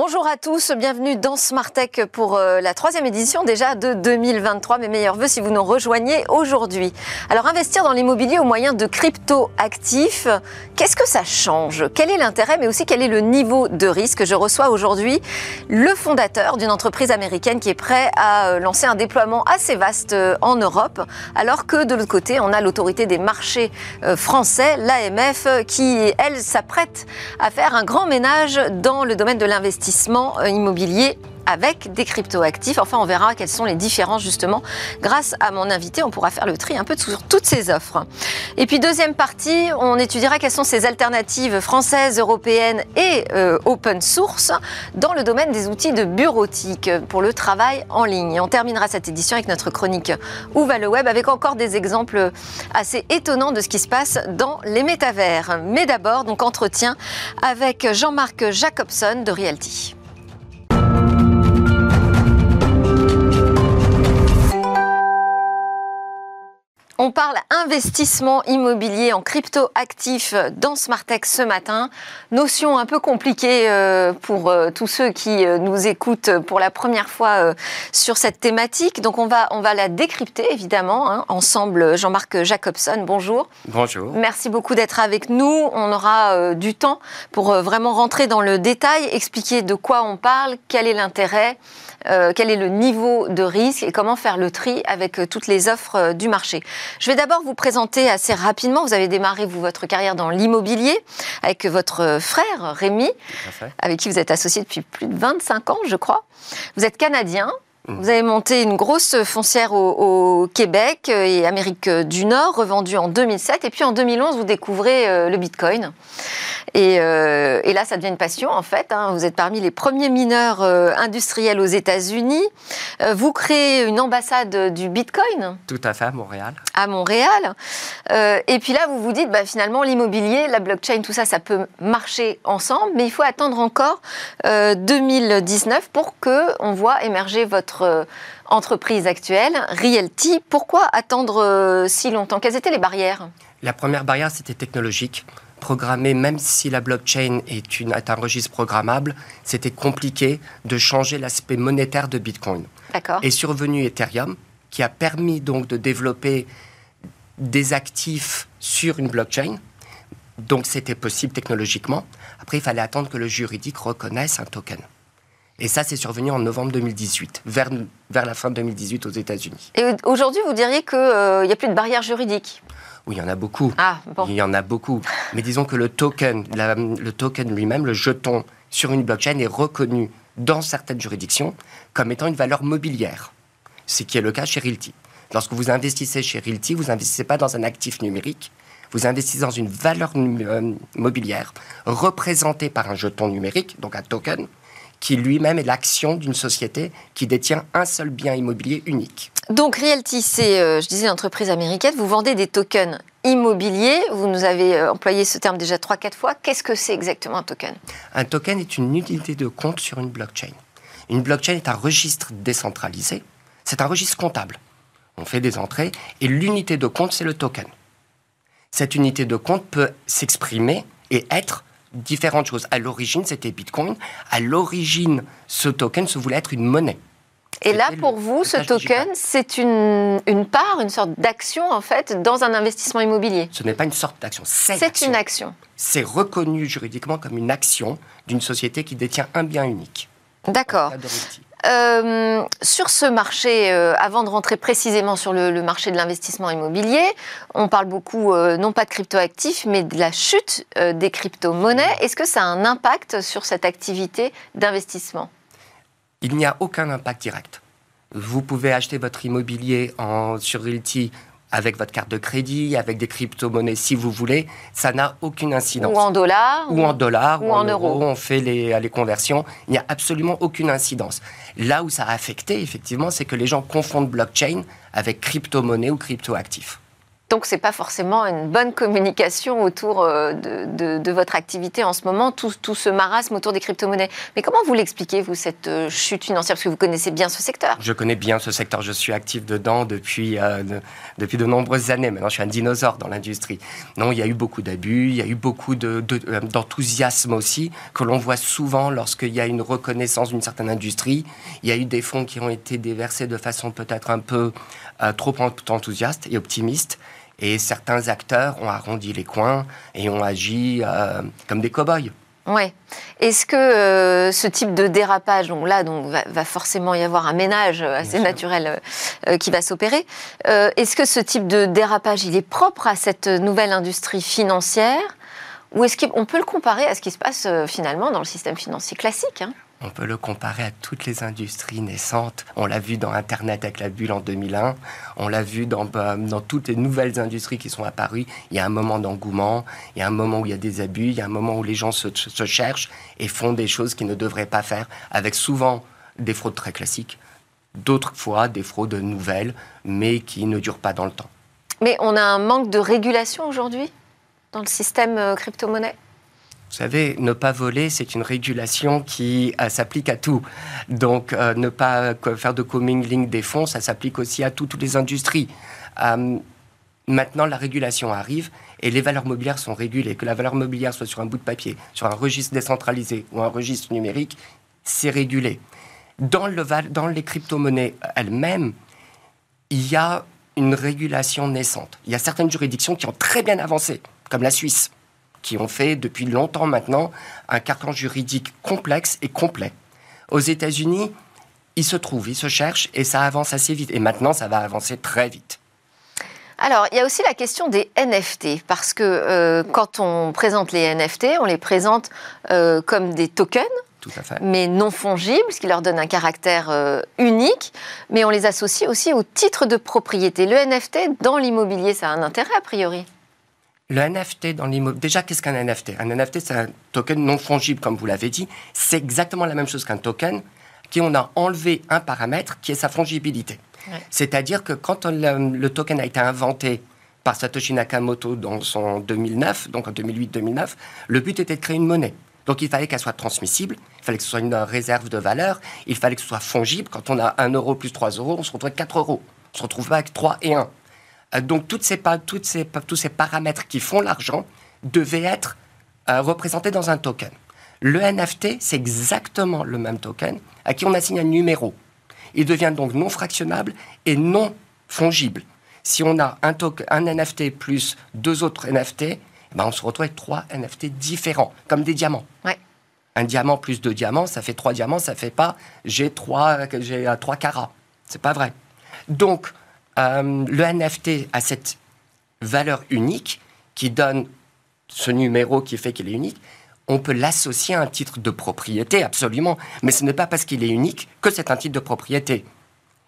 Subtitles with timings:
[0.00, 4.78] Bonjour à tous, bienvenue dans Smart Tech pour euh, la troisième édition déjà de 2023.
[4.78, 6.92] Mes meilleurs voeux si vous nous rejoignez aujourd'hui.
[7.30, 10.28] Alors investir dans l'immobilier au moyen de crypto-actifs,
[10.76, 11.86] qu'est-ce que ça change?
[11.94, 14.24] Quel est l'intérêt mais aussi quel est le niveau de risque?
[14.24, 15.20] Je reçois aujourd'hui
[15.68, 20.12] le fondateur d'une entreprise américaine qui est prêt à euh, lancer un déploiement assez vaste
[20.12, 21.00] euh, en Europe
[21.34, 23.72] alors que de l'autre côté on a l'autorité des marchés
[24.14, 27.06] français, l'AMF, qui elle s'apprête
[27.40, 29.87] à faire un grand ménage dans le domaine de l'investissement
[30.38, 31.16] euh, immobilier
[31.48, 32.78] avec des cryptoactifs.
[32.78, 34.62] Enfin, on verra quelles sont les différences justement.
[35.00, 38.06] Grâce à mon invité, on pourra faire le tri un peu sur toutes ces offres.
[38.56, 44.00] Et puis deuxième partie, on étudiera quelles sont ces alternatives françaises, européennes et euh, open
[44.00, 44.52] source
[44.94, 48.40] dans le domaine des outils de bureautique pour le travail en ligne.
[48.40, 50.12] on terminera cette édition avec notre chronique
[50.54, 52.30] Où va le web avec encore des exemples
[52.74, 55.60] assez étonnants de ce qui se passe dans les métavers.
[55.64, 56.96] Mais d'abord, donc entretien
[57.42, 59.97] avec Jean-Marc Jacobson de Realty.
[67.00, 71.90] On parle investissement immobilier en crypto-actifs dans Smartech ce matin.
[72.32, 76.72] Notion un peu compliquée euh, pour euh, tous ceux qui euh, nous écoutent pour la
[76.72, 77.54] première fois
[77.92, 79.00] sur cette thématique.
[79.00, 81.96] Donc on va, on va la décrypter évidemment hein, ensemble.
[81.96, 83.48] Jean-Marc Jacobson, bonjour.
[83.68, 84.10] Bonjour.
[84.14, 85.68] Merci beaucoup d'être avec nous.
[85.72, 86.98] On aura du temps
[87.30, 91.58] pour vraiment rentrer dans le détail, expliquer de quoi on parle, quel est l'intérêt.
[92.06, 95.46] Euh, quel est le niveau de risque et comment faire le tri avec euh, toutes
[95.46, 96.62] les offres euh, du marché?
[97.00, 98.84] Je vais d'abord vous présenter assez rapidement.
[98.84, 100.96] Vous avez démarré vous, votre carrière dans l'immobilier
[101.42, 103.10] avec votre frère Rémi,
[103.80, 106.24] avec qui vous êtes associé depuis plus de 25 ans, je crois.
[106.76, 107.50] Vous êtes canadien.
[107.88, 113.64] Vous avez monté une grosse foncière au, Québec et Amérique du Nord, revendue en 2007.
[113.64, 115.92] Et puis en 2011, vous découvrez le Bitcoin.
[116.76, 118.92] Euh, et, là, ça devient une passion, en fait.
[118.92, 119.12] Hein.
[119.12, 122.44] Vous êtes parmi les premiers mineurs euh, industriels aux États-Unis.
[123.02, 125.56] Euh, vous créez une ambassade du Bitcoin.
[125.66, 126.54] Tout à fait, à Montréal.
[126.74, 127.54] À Montréal.
[128.10, 131.66] et puis là, vous vous dites, bah, finalement, l'immobilier, la blockchain, tout ça, ça peut
[131.80, 134.00] marcher ensemble, mais il faut attendre encore
[134.44, 137.77] 2019 pour qu'on voit émerger votre
[138.46, 140.40] entreprise actuelle, Realty.
[140.48, 142.40] Pourquoi attendre si longtemps?
[142.40, 143.28] Quelles étaient les barrières?
[143.62, 145.24] La première barrière, c'était technologique
[145.58, 151.56] programmer, même si la blockchain est, une, un registre programmable, c'était compliqué de changer l'aspect
[151.56, 152.64] monétaire de Bitcoin.
[153.22, 154.36] Est survenu Ethereum,
[154.70, 156.46] qui a permis donc de développer
[157.36, 159.58] des actifs sur une blockchain.
[160.38, 162.06] Donc c'était possible technologiquement.
[162.40, 164.78] Après, il fallait attendre que le juridique reconnaisse un token.
[165.60, 167.70] Et ça, c'est survenu en novembre 2018, vers,
[168.10, 169.72] vers la fin de 2018 aux États-Unis.
[169.74, 172.62] Et aujourd'hui, vous diriez qu'il euh, n'y a plus de barrière juridique
[173.06, 173.72] oui, il y en a beaucoup.
[173.78, 175.00] Ah, il y en a beaucoup.
[175.32, 180.10] Mais disons que le token, le token lui-même, le jeton sur une blockchain est reconnu
[180.36, 181.54] dans certaines juridictions
[181.94, 183.32] comme étant une valeur mobilière,
[183.86, 184.92] ce qui est le cas chez Realty.
[185.32, 188.52] Lorsque vous investissez chez Realty, vous n'investissez pas dans un actif numérique,
[188.92, 191.54] vous investissez dans une valeur euh, mobilière
[191.86, 194.46] représentée par un jeton numérique, donc un token,
[195.00, 199.32] qui lui-même est l'action d'une société qui détient un seul bien immobilier unique.
[199.50, 201.94] Donc Realty, c'est, euh, je disais, une entreprise américaine.
[201.96, 204.00] Vous vendez des tokens immobiliers.
[204.12, 206.34] Vous nous avez euh, employé ce terme déjà 3-4 fois.
[206.34, 207.74] Qu'est-ce que c'est exactement un token?
[208.14, 210.52] Un token est une unité de compte sur une blockchain.
[211.08, 213.22] Une blockchain est un registre décentralisé.
[213.64, 214.58] C'est un registre comptable.
[215.16, 217.66] On fait des entrées et l'unité de compte, c'est le token.
[218.70, 222.66] Cette unité de compte peut s'exprimer et être différentes choses.
[222.70, 223.96] À l'origine, c'était Bitcoin.
[224.30, 226.98] À l'origine, ce token se voulait être une monnaie.
[227.62, 232.22] Et là, pour vous, ce token, c'est une, une, part, une sorte d'action, en fait,
[232.22, 235.54] dans un investissement immobilier Ce n'est pas une sorte d'action, c'est une action.
[235.76, 240.08] C'est reconnu juridiquement comme une action d'une société qui détient un bien unique.
[240.48, 240.92] D'accord.
[241.66, 247.02] Euh, sur ce marché, euh, avant de rentrer précisément sur le, marché de l'investissement immobilier,
[247.54, 251.96] on parle beaucoup euh, non pas de cryptoactifs, mais de la chute des crypto-monnaies.
[252.00, 255.30] Est-ce que ça a un impact sur cette activité d'investissement?
[256.22, 257.60] Il n'y a aucun impact direct.
[258.14, 261.12] Vous pouvez acheter votre immobilier en, sur Realty
[261.50, 265.92] avec votre carte de crédit, avec des crypto-monnaies si vous voulez, ça n'a aucune incidence.
[265.94, 266.66] Ou en dollars.
[266.70, 268.02] Ou, en dollars, ou, en, euros.
[268.02, 269.44] On fait les, les conversions.
[269.66, 271.22] Il n'y a absolument aucune incidence.
[271.56, 274.62] Là où ça a affecté, effectivement, c'est que les gens confondent blockchain
[274.92, 276.80] avec crypto-monnaie ou crypto-actifs.
[277.30, 282.04] Donc, ce n'est pas forcément une bonne communication autour euh, de, votre activité en ce
[282.04, 284.08] moment, tout, ce marasme autour des crypto-monnaies.
[284.34, 286.56] Mais comment vous l'expliquez, vous, cette euh, chute financière?
[286.56, 287.76] Parce que vous connaissez bien ce secteur.
[287.80, 288.80] Je connais bien ce secteur.
[288.80, 290.80] Je suis actif dedans depuis, euh, de,
[291.18, 292.10] depuis de nombreuses années.
[292.10, 293.58] Maintenant, je suis un dinosaure dans l'industrie.
[293.98, 298.04] Non, il y a eu beaucoup d'abus, il y a eu beaucoup d'enthousiasme aussi, que
[298.04, 301.26] l'on voit souvent lorsqu'il y a une reconnaissance d'une certaine industrie.
[301.62, 304.52] Il y a eu des fonds qui ont été déversés de façon peut-être un peu
[305.18, 305.34] trop
[305.68, 306.98] enthousiaste et optimiste.
[307.40, 312.10] Et certains acteurs ont arrondi les coins et ont agi euh, comme des cow-boys.
[312.46, 312.72] Ouais.
[313.20, 317.34] Est-ce que euh, ce type de dérapage, donc là, donc, va, forcément y avoir un
[317.34, 318.80] ménage assez naturel
[319.28, 320.06] euh, qui va s'opérer.
[320.44, 325.16] est-ce que ce type de dérapage, il est propre à cette nouvelle industrie financière?
[325.74, 328.56] Ou est-ce qu'on peut le comparer à ce qui se passe finalement dans le système
[328.56, 329.52] financier classique hein?
[329.80, 332.44] On peut le comparer à toutes les industries naissantes.
[332.56, 334.74] On l'a vu dans Internet avec la bulle en 2001.
[335.16, 338.26] On l'a vu dans, euh, dans, toutes les nouvelles industries qui sont apparues.
[338.50, 339.64] Il y a un moment d'engouement,
[339.94, 341.28] il y a un moment où il y a des abus, il y a un
[341.28, 344.62] moment où les gens se, se cherchent et font des choses qu'ils ne devraient pas
[344.62, 345.84] faire, avec souvent
[346.18, 347.18] des fraudes très classiques,
[347.74, 349.54] d'autres fois des fraudes nouvelles,
[349.84, 351.30] mais qui ne durent pas dans le temps.
[351.80, 353.92] Mais on a un manque de régulation aujourd'hui
[354.52, 355.94] dans le système euh, crypto-monnaie?
[356.70, 360.42] Vous savez, ne pas voler, c'est une régulation qui euh, s'applique à tout.
[360.88, 364.96] Donc, euh, ne pas faire de commingling des fonds, ça s'applique aussi à toutes les
[364.96, 365.48] industries.
[366.02, 366.38] Euh,
[367.06, 368.50] maintenant, la régulation arrive
[368.80, 370.14] et les valeurs mobilières sont régulées.
[370.14, 373.42] Que la valeur mobilière soit sur un bout de papier, sur un registre décentralisé ou
[373.42, 374.36] un registre numérique,
[374.84, 375.60] c'est régulé.
[376.18, 376.48] Dans,
[376.90, 378.74] dans les crypto-monnaies elles-mêmes,
[379.70, 380.24] il y a
[380.56, 381.98] une régulation naissante.
[382.06, 384.90] Il y a certaines juridictions qui ont très bien avancé, comme la Suisse
[385.48, 387.10] qui ont fait depuis longtemps maintenant
[387.48, 389.72] un carcan juridique complexe et complet.
[390.30, 391.10] Aux États-Unis,
[391.76, 393.90] ils se trouvent, ils se cherchent et ça avance assez vite.
[393.90, 395.58] Et maintenant, ça va avancer très vite.
[396.58, 400.72] Alors, il y a aussi la question des NFT, parce que euh, quand on présente
[400.72, 402.10] les NFT, on les présente
[402.50, 403.64] euh, comme des tokens,
[404.00, 404.38] Tout à fait.
[404.42, 407.72] mais non fongibles, ce qui leur donne un caractère euh, unique,
[408.10, 410.46] mais on les associe aussi au titre de propriété.
[410.46, 413.06] Le NFT, dans l'immobilier, ça a un intérêt a priori?
[413.90, 417.80] Le NFT dans l'immobilier, déjà, qu'est-ce qu'un NFT Un NFT, c'est un token non fongible,
[417.80, 418.46] comme vous l'avez dit.
[418.74, 420.42] C'est exactement la même chose qu'un token,
[420.90, 423.58] qui on a enlevé un paramètre qui est sa fongibilité.
[424.10, 426.82] C'est-à-dire que quand le, token a été inventé
[427.24, 430.74] par Satoshi Nakamoto dans son 2009, donc en 2008-2009,
[431.06, 432.12] le but était de créer une monnaie.
[432.44, 435.62] Donc il fallait qu'elle soit transmissible, il fallait que ce soit une réserve de valeur,
[435.86, 436.90] il fallait que ce soit fongible.
[436.90, 439.22] Quand on a 1 euro plus 3 euros, on se retrouve avec 4 euros.
[439.54, 440.68] On se retrouve pas avec 3 et 1.
[441.34, 444.46] Euh, donc toutes ces, toutes ces, tous ces paramètres qui font l'argent
[444.82, 445.56] devaient être
[446.08, 447.30] euh, représentés dans un token.
[447.80, 451.74] Le NFT, c'est exactement le même token à qui on assigne un numéro.
[452.34, 453.72] Il devient donc non fractionnable
[454.04, 454.54] et non
[454.88, 455.42] fongible.
[455.82, 459.18] Si on a un, token, un NFT plus deux autres NFT,
[459.54, 462.26] ben on se retrouve avec trois NFT différents, comme des diamants.
[463.16, 467.08] Un diamant plus deux diamants, ça fait trois diamants, ça fait pas j'ai trois, j'ai
[467.08, 467.72] euh, trois carats.
[468.06, 468.52] C'est pas vrai.
[469.08, 469.52] Donc,
[469.98, 471.76] euh, le NFT a cette
[472.40, 473.40] valeur unique
[473.74, 474.26] qui donne
[474.88, 476.40] ce numéro qui fait qu'il est unique.
[476.86, 479.58] On peut l'associer à un titre de propriété, absolument.
[479.82, 482.44] Mais ce n'est pas parce qu'il est unique que c'est un titre de propriété.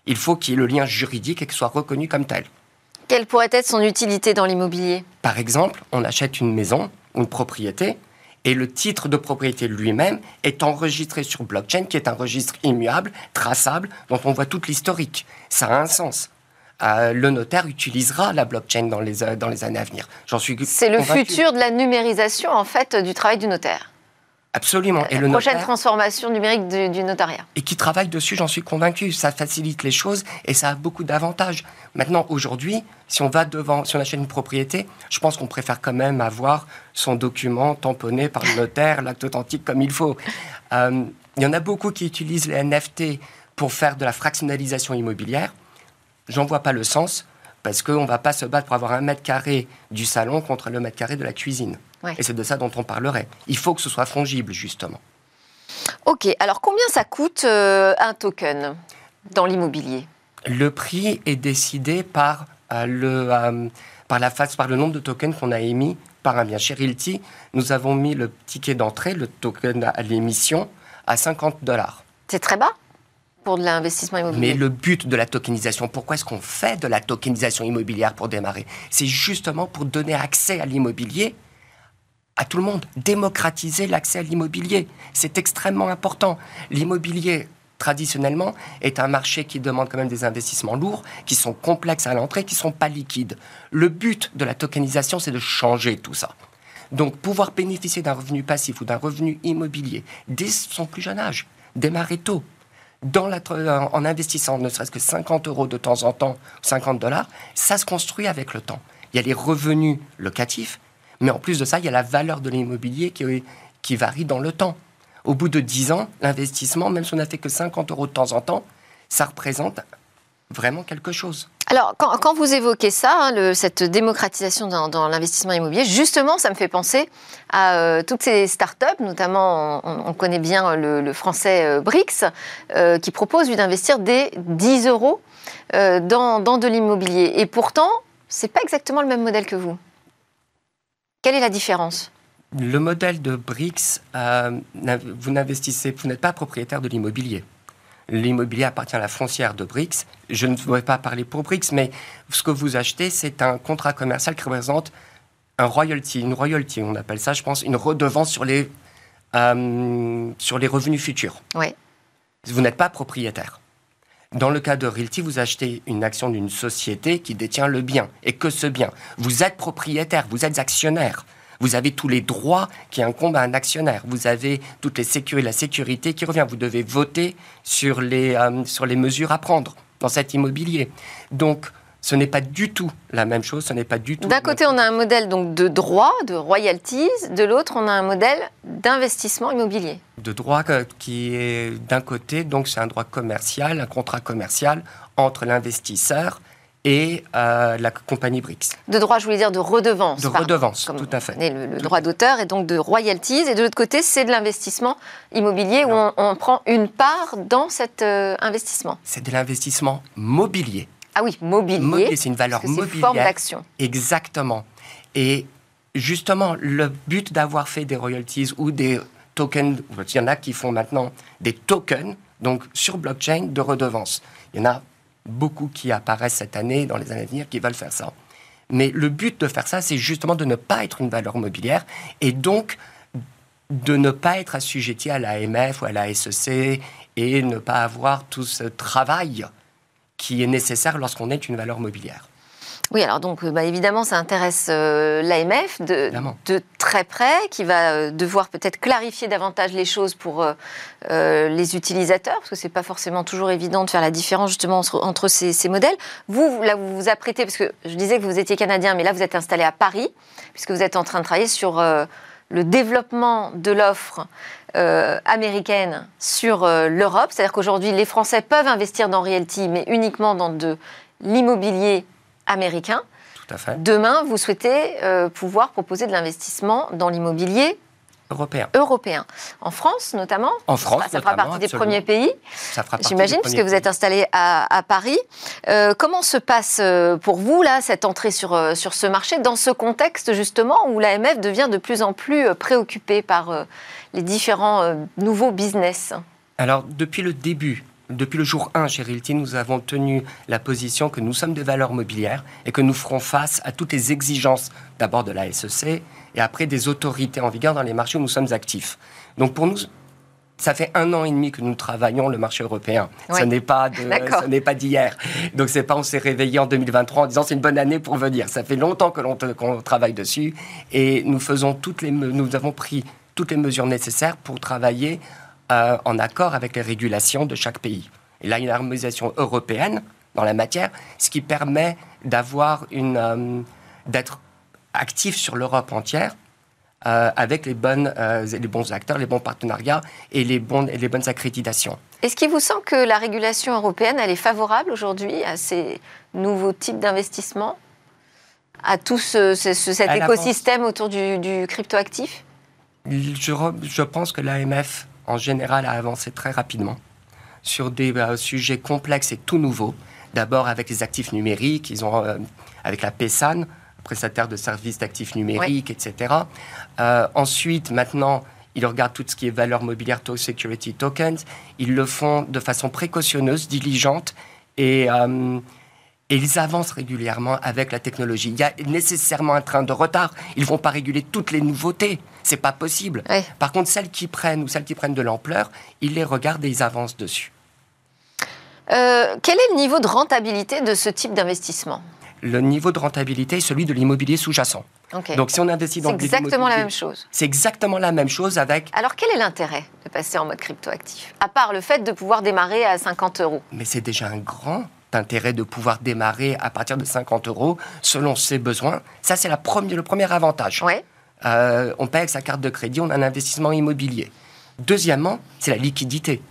[0.06, 2.44] Il faut qu'il y ait le lien juridique et qu'il soit reconnu comme tel.
[3.08, 5.04] Quelle pourrait être son utilité dans l'immobilier?
[5.22, 7.96] Par exemple, on achète une maison, une propriété,
[8.44, 13.12] et le titre de propriété lui-même est enregistré sur blockchain, qui est un registre immuable,
[13.34, 15.26] traçable, dont on voit toute l'historique.
[15.48, 16.30] Ça a un sens.
[16.82, 20.08] Euh, le notaire utilisera la blockchain dans les, euh, dans les années à venir.
[20.26, 23.90] J'en suis C'est le futur de la numérisation, en fait, du travail du notaire.
[24.52, 25.06] Absolument.
[25.10, 27.44] Et la le prochaine transformation numérique du, notariat.
[27.54, 29.12] Et qui travaille dessus, j'en suis convaincu.
[29.12, 31.64] Ça facilite les choses et ça a beaucoup d'avantages.
[31.94, 35.80] Maintenant, aujourd'hui, si on va devant, si on achète une propriété, je pense qu'on préfère
[35.80, 40.16] quand même avoir son document tamponné par le notaire, l'acte authentique comme il faut.
[40.72, 41.04] Euh,
[41.36, 43.20] il y en a beaucoup qui utilisent les NFT
[43.54, 45.52] pour faire de la fractionnalisation immobilière.
[46.30, 47.26] J'en vois pas le sens
[47.62, 50.70] parce qu'on ne va pas se battre pour avoir un mètre carré du salon contre
[50.70, 51.76] le mètre carré de la cuisine.
[52.16, 53.28] Et c'est de ça dont on parlerait.
[53.46, 55.00] Il faut que ce soit fongible, justement.
[56.06, 58.76] Ok, alors combien ça coûte euh, un token
[59.32, 60.06] dans l'immobilier?
[60.46, 63.68] Le prix est décidé par, euh, le, euh,
[64.08, 66.58] par, la face, par le nombre de tokens qu'on a émis par un bien.
[66.58, 67.20] Chez Realty,
[67.52, 70.68] nous avons mis le ticket d'entrée, le token à l'émission,
[71.06, 72.04] à 50 dollars.
[72.28, 72.72] C'est très bas?
[73.56, 74.40] De l'investissement immobilier.
[74.40, 78.28] Mais le but de la tokenisation, pourquoi est-ce qu'on fait de la tokenisation immobilière pour
[78.28, 78.66] démarrer?
[78.90, 81.34] C'est justement pour donner accès à l'immobilier
[82.36, 84.88] à tout le monde, démocratiser l'accès à l'immobilier.
[85.12, 86.38] C'est extrêmement important.
[86.70, 87.48] L'immobilier
[87.80, 92.14] traditionnellement, est un marché qui demande quand même des investissements lourds, qui sont complexes à
[92.14, 93.36] l'entrée, qui ne sont pas liquides.
[93.72, 96.36] Le but de la tokenisation, c'est de changer tout ça.
[96.92, 101.46] Donc, pouvoir bénéficier d'un revenu passif ou d'un revenu immobilier dès son plus jeune âge,
[101.74, 102.44] démarrer tôt,
[103.02, 103.40] dans la,
[103.92, 107.84] en investissant ne serait-ce que 50 euros de temps en temps, 50 dollars, ça se
[107.84, 108.80] construit avec le temps.
[109.12, 110.80] Il y a les revenus locatifs,
[111.20, 113.42] mais en plus de ça, il y a la valeur de l'immobilier qui,
[113.82, 114.76] qui varie dans le temps.
[115.24, 118.12] Au bout de 10 ans, l'investissement, même si on n'a fait que 50 euros de
[118.12, 118.64] temps en temps,
[119.08, 119.80] ça représente
[120.50, 121.48] vraiment quelque chose.
[121.66, 126.66] Alors, quand, vous évoquez ça, hein, cette démocratisation dans, l'investissement immobilier, justement, ça me fait
[126.66, 127.08] penser
[127.48, 132.24] à euh, toutes ces startups, notamment, on, connaît bien le, français euh, Brix,
[132.74, 135.20] euh, qui propose d'investir des 10 euros
[135.72, 137.34] dans, dans de l'immobilier.
[137.36, 137.88] Et pourtant,
[138.28, 139.78] c'est pas exactement le même modèle que vous.
[141.22, 142.10] Quelle est la différence?
[142.58, 147.44] Le modèle de Brix, vous n'investissez, vous n'êtes pas propriétaire de l'immobilier
[148.10, 150.06] l'immobilier appartient à la foncière de BRICS.
[150.28, 151.90] Je ne vais pas parler pour BRICS, mais
[152.28, 154.92] ce que vous achetez, c'est un contrat commercial qui représente
[155.58, 158.70] un royalty, une royalty, on appelle ça, je pense, une redevance sur les,
[159.34, 161.42] euh, sur les revenus futurs.
[161.54, 161.74] Oui.
[162.46, 163.60] Vous n'êtes pas propriétaire.
[164.32, 168.08] Dans le cas de Realty, vous achetez une action d'une société qui détient le bien.
[168.22, 168.90] Et que ce bien?
[169.18, 171.26] Vous êtes propriétaire, vous êtes actionnaire.
[171.60, 174.02] Vous avez tous les droits qui incombent à un actionnaire.
[174.06, 176.46] Vous avez toutes les sécurités, la sécurité qui revient.
[176.48, 180.90] Vous devez voter sur les, euh, sur les mesures à prendre dans cet immobilier.
[181.30, 181.66] Donc,
[182.00, 184.26] ce n'est pas du tout la même chose, ce n'est pas du tout.
[184.26, 187.92] D'un côté, on a un modèle donc de droit, de royalties, de l'autre, on a
[187.92, 189.98] un modèle d'investissement immobilier.
[190.16, 190.62] De droit
[190.98, 194.82] qui est d'un côté, donc c'est un droit commercial, un contrat commercial
[195.18, 196.40] entre l'investisseur
[196.84, 198.70] et euh, la compagnie BRICS.
[198.88, 200.22] De droit, je voulais dire de redevance.
[200.22, 201.36] De redevance, tout à fait.
[201.50, 203.44] Le, droit d'auteur et donc de royalties.
[203.48, 204.96] Et de l'autre côté, c'est de l'investissement
[205.32, 208.98] immobilier où on, prend une part dans cet euh, investissement.
[209.04, 210.88] C'est de l'investissement mobilier.
[211.14, 212.16] Ah oui, mobilier.
[212.16, 212.86] c'est une valeur mobilière.
[212.88, 213.64] C'est une forme d'action.
[213.78, 214.64] Exactement.
[215.14, 215.46] Et
[215.94, 219.00] justement, le but d'avoir fait des royalties ou des
[219.34, 224.22] tokens, il y en a qui font maintenant des tokens, donc sur blockchain de redevance.
[224.54, 224.82] Il y en a
[225.26, 228.12] beaucoup qui apparaissent cette année, dans les années à venir, qui veulent faire ça.
[228.70, 231.84] Mais le but de faire ça, c'est justement de ne pas être une valeur mobilière
[232.20, 232.78] et donc
[233.70, 236.80] de ne pas être assujetti à l'AMF ou à la SEC
[237.16, 239.46] et ne pas avoir tout ce travail
[240.16, 242.29] qui est nécessaire lorsqu'on est une valeur mobilière.
[242.92, 246.10] Oui, alors donc euh, bah, évidemment, ça intéresse euh, l'AMF de,
[246.46, 250.44] de, très près, qui va euh, devoir peut-être clarifier davantage les choses pour
[251.08, 255.28] les utilisateurs, parce que c'est pas forcément toujours évident de faire la différence justement entre,
[255.28, 255.94] ces, modèles.
[256.28, 259.12] Vous, là, vous vous apprêtez, parce que je disais que vous étiez canadien, mais là,
[259.12, 260.12] vous êtes installé à Paris,
[260.52, 264.26] puisque vous êtes en train de travailler sur le développement de l'offre
[264.74, 267.28] américaine sur l'Europe.
[267.30, 270.76] C'est-à-dire qu'aujourd'hui, les Français peuvent investir dans Realty, mais uniquement dans de
[271.20, 272.04] l'immobilier
[272.50, 273.02] américain.
[273.46, 273.82] Tout à fait.
[273.82, 277.78] Demain, vous souhaitez euh, pouvoir proposer de l'investissement dans l'immobilier
[278.30, 278.68] européen.
[278.74, 279.26] Européen.
[279.60, 282.30] En France, notamment En France, ça, fera partie des premiers pays.
[282.54, 285.18] Ça fera J'imagine, puisque vous êtes installé à, Paris.
[285.68, 289.56] Euh, comment se passe euh, pour vous, là, cette entrée sur, sur ce marché, dans
[289.56, 293.66] ce contexte, justement, où l'AMF devient de plus en plus préoccupée par
[294.14, 296.12] les différents nouveaux business?
[296.56, 301.08] Alors, depuis le début depuis le jour 1 chez Realty, nous avons tenu la position
[301.08, 304.70] que nous sommes des valeurs mobilières et que nous ferons face à toutes les exigences
[304.98, 306.02] d'abord de la SEC
[306.34, 308.98] et après des autorités en vigueur dans les marchés où nous sommes actifs.
[309.38, 309.76] Donc pour nous,
[310.56, 313.08] ça fait un an et demi que nous travaillons le marché européen.
[313.32, 315.16] Ce n'est pas ce n'est pas d'hier.
[315.54, 318.16] Donc c'est pas on s'est réveillé en 2023 en disant c'est une bonne année pour
[318.16, 318.48] venir.
[318.48, 320.54] Ça fait longtemps que l'on qu'on travaille dessus
[320.92, 325.18] et nous faisons toutes les nous avons pris toutes les mesures nécessaires pour travailler
[325.70, 328.10] euh, en accord avec les régulations de chaque pays.
[328.40, 330.02] Et là, il y a une harmonisation européenne
[330.34, 333.60] dans la matière, ce qui permet d'avoir une euh,
[334.06, 334.40] d'être
[334.94, 336.34] actif sur l'Europe entière
[337.06, 338.12] euh, avec les, bonnes,
[338.50, 340.00] les bons acteurs, les bons partenariats
[340.32, 341.98] et les, bons, les bonnes accréditations.
[342.22, 346.00] Est-ce qu'il vous semble que la régulation européenne, elle est favorable aujourd'hui à ces
[346.34, 347.78] nouveaux types d'investissements
[348.82, 352.44] À tout cet écosystème autour du, du cryptoactif?
[353.08, 356.96] Je, je pense que l'AMF en général, a avancé très rapidement
[357.62, 359.94] sur des euh, sujets complexes et tout nouveaux.
[360.34, 362.38] D'abord avec les actifs numériques, ils ont, euh,
[362.84, 363.64] avec la PESAN,
[364.04, 366.34] prestataire de services d'actifs numériques, etc.
[367.00, 371.44] Euh, ensuite, maintenant, ils regardent tout ce qui est valeur mobilière, to security tokens.
[371.78, 374.34] Ils le font de façon précautionneuse, diligente
[374.76, 375.08] et
[376.30, 378.50] et ils avancent régulièrement avec la technologie.
[378.50, 380.32] Il y a nécessairement un train de retard.
[380.56, 382.20] Ils vont pas réguler toutes les nouveautés.
[382.44, 383.22] C'est pas possible.
[383.58, 385.70] Par contre, celles qui prennent ou celles qui prennent de l'ampleur,
[386.00, 387.52] ils les regardent et ils avancent dessus.
[388.92, 392.02] Euh, quel est le niveau de rentabilité de ce type d'investissement?
[392.42, 394.84] Le niveau de rentabilité est celui de l'immobilier sous-jacent.
[395.36, 397.26] Donc si on investit dans C'est exactement la même chose.
[397.30, 398.88] C'est exactement la même chose avec...
[398.92, 401.34] Alors quel est l'intérêt de passer en mode crypto-actif?
[401.40, 403.62] À part le fait de pouvoir démarrer à 50 euros.
[403.72, 408.34] Mais c'est déjà un grand intérêt de pouvoir démarrer à partir de 50 euros selon
[408.36, 409.00] ses besoins.
[409.22, 410.82] Ça, c'est le premier avantage.
[410.82, 411.04] Ouais.
[411.44, 414.30] Euh, on paye avec sa carte de crédit, on a un investissement immobilier.
[414.78, 416.42] Deuxièmement, c'est la liquidité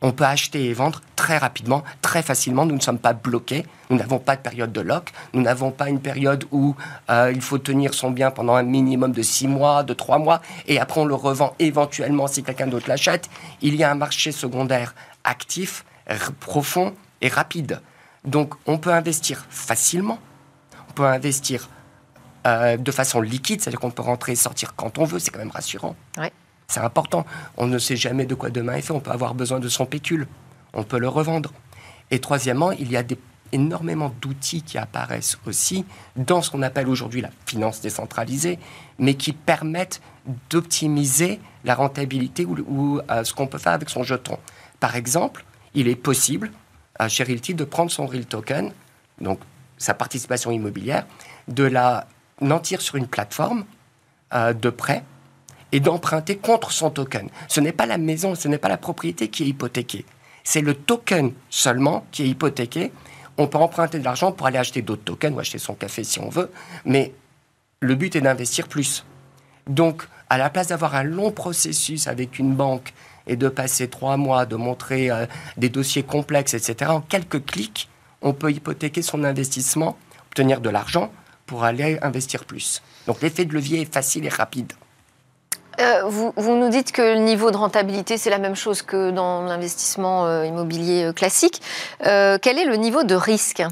[0.00, 2.64] on peut acheter et vendre très rapidement, très facilement.
[2.64, 3.66] Nous ne sommes pas bloqués.
[3.90, 5.12] Nous n'avons pas de période de lock.
[5.32, 6.76] Nous n'avons pas une période où
[7.10, 10.40] euh, il faut tenir son bien pendant un minimum de six mois, de trois mois,
[10.66, 13.28] et après on le revend éventuellement si quelqu'un d'autre l'achète.
[13.60, 15.84] Il y a un marché secondaire actif,
[16.40, 17.80] profond et rapide.
[18.24, 20.18] Donc on peut investir facilement.
[20.88, 21.68] On peut investir
[22.46, 25.18] euh, de façon liquide, c'est-à-dire qu'on peut rentrer et sortir quand on veut.
[25.18, 25.96] C'est quand même rassurant.
[26.68, 27.24] C'est important.
[27.56, 28.92] On ne sait jamais de quoi demain est fait.
[28.92, 30.26] On peut avoir besoin de son pécule.
[30.74, 31.52] On peut le revendre.
[32.10, 33.02] Et troisièmement, il y a
[33.52, 35.84] énormément d'outils qui apparaissent aussi
[36.16, 38.58] dans ce qu'on appelle aujourd'hui la finance décentralisée,
[38.98, 40.02] mais qui permettent
[40.50, 44.38] d'optimiser la rentabilité ou, euh, ce qu'on peut faire avec son jeton.
[44.80, 45.44] Par exemple,
[45.74, 46.50] il est possible
[46.98, 48.72] à chez Realty de prendre son Real Token,
[49.20, 49.40] donc
[49.78, 51.06] sa participation immobilière,
[51.46, 52.06] de la
[52.40, 53.64] nantir sur une plateforme
[54.34, 55.04] euh, de prêt
[55.72, 57.28] et d'emprunter contre son token.
[57.46, 60.04] Ce n'est pas la maison, ce n'est pas la propriété qui est hypothéquée.
[60.44, 62.90] C'est le token seulement qui est hypothéqué.
[63.36, 66.18] On peut emprunter de l'argent pour aller acheter d'autres tokens ou acheter son café si
[66.20, 66.50] on veut,
[66.84, 67.12] mais
[67.80, 69.04] le but est d'investir plus.
[69.68, 72.92] Donc, à la place d'avoir un long processus avec une banque
[73.28, 77.88] et de passer trois mois, de montrer euh, des dossiers complexes, etc., en quelques clics,
[78.22, 81.12] on peut hypothéquer son investissement, obtenir de l'argent
[81.46, 82.82] pour aller investir plus.
[83.06, 84.72] Donc l'effet de levier est facile et rapide.
[85.80, 89.42] Euh, vous, nous dites que le niveau de rentabilité, c'est la même chose que dans
[89.42, 91.62] l'investissement euh, immobilier euh, classique.
[92.00, 93.62] quel est le niveau de risque?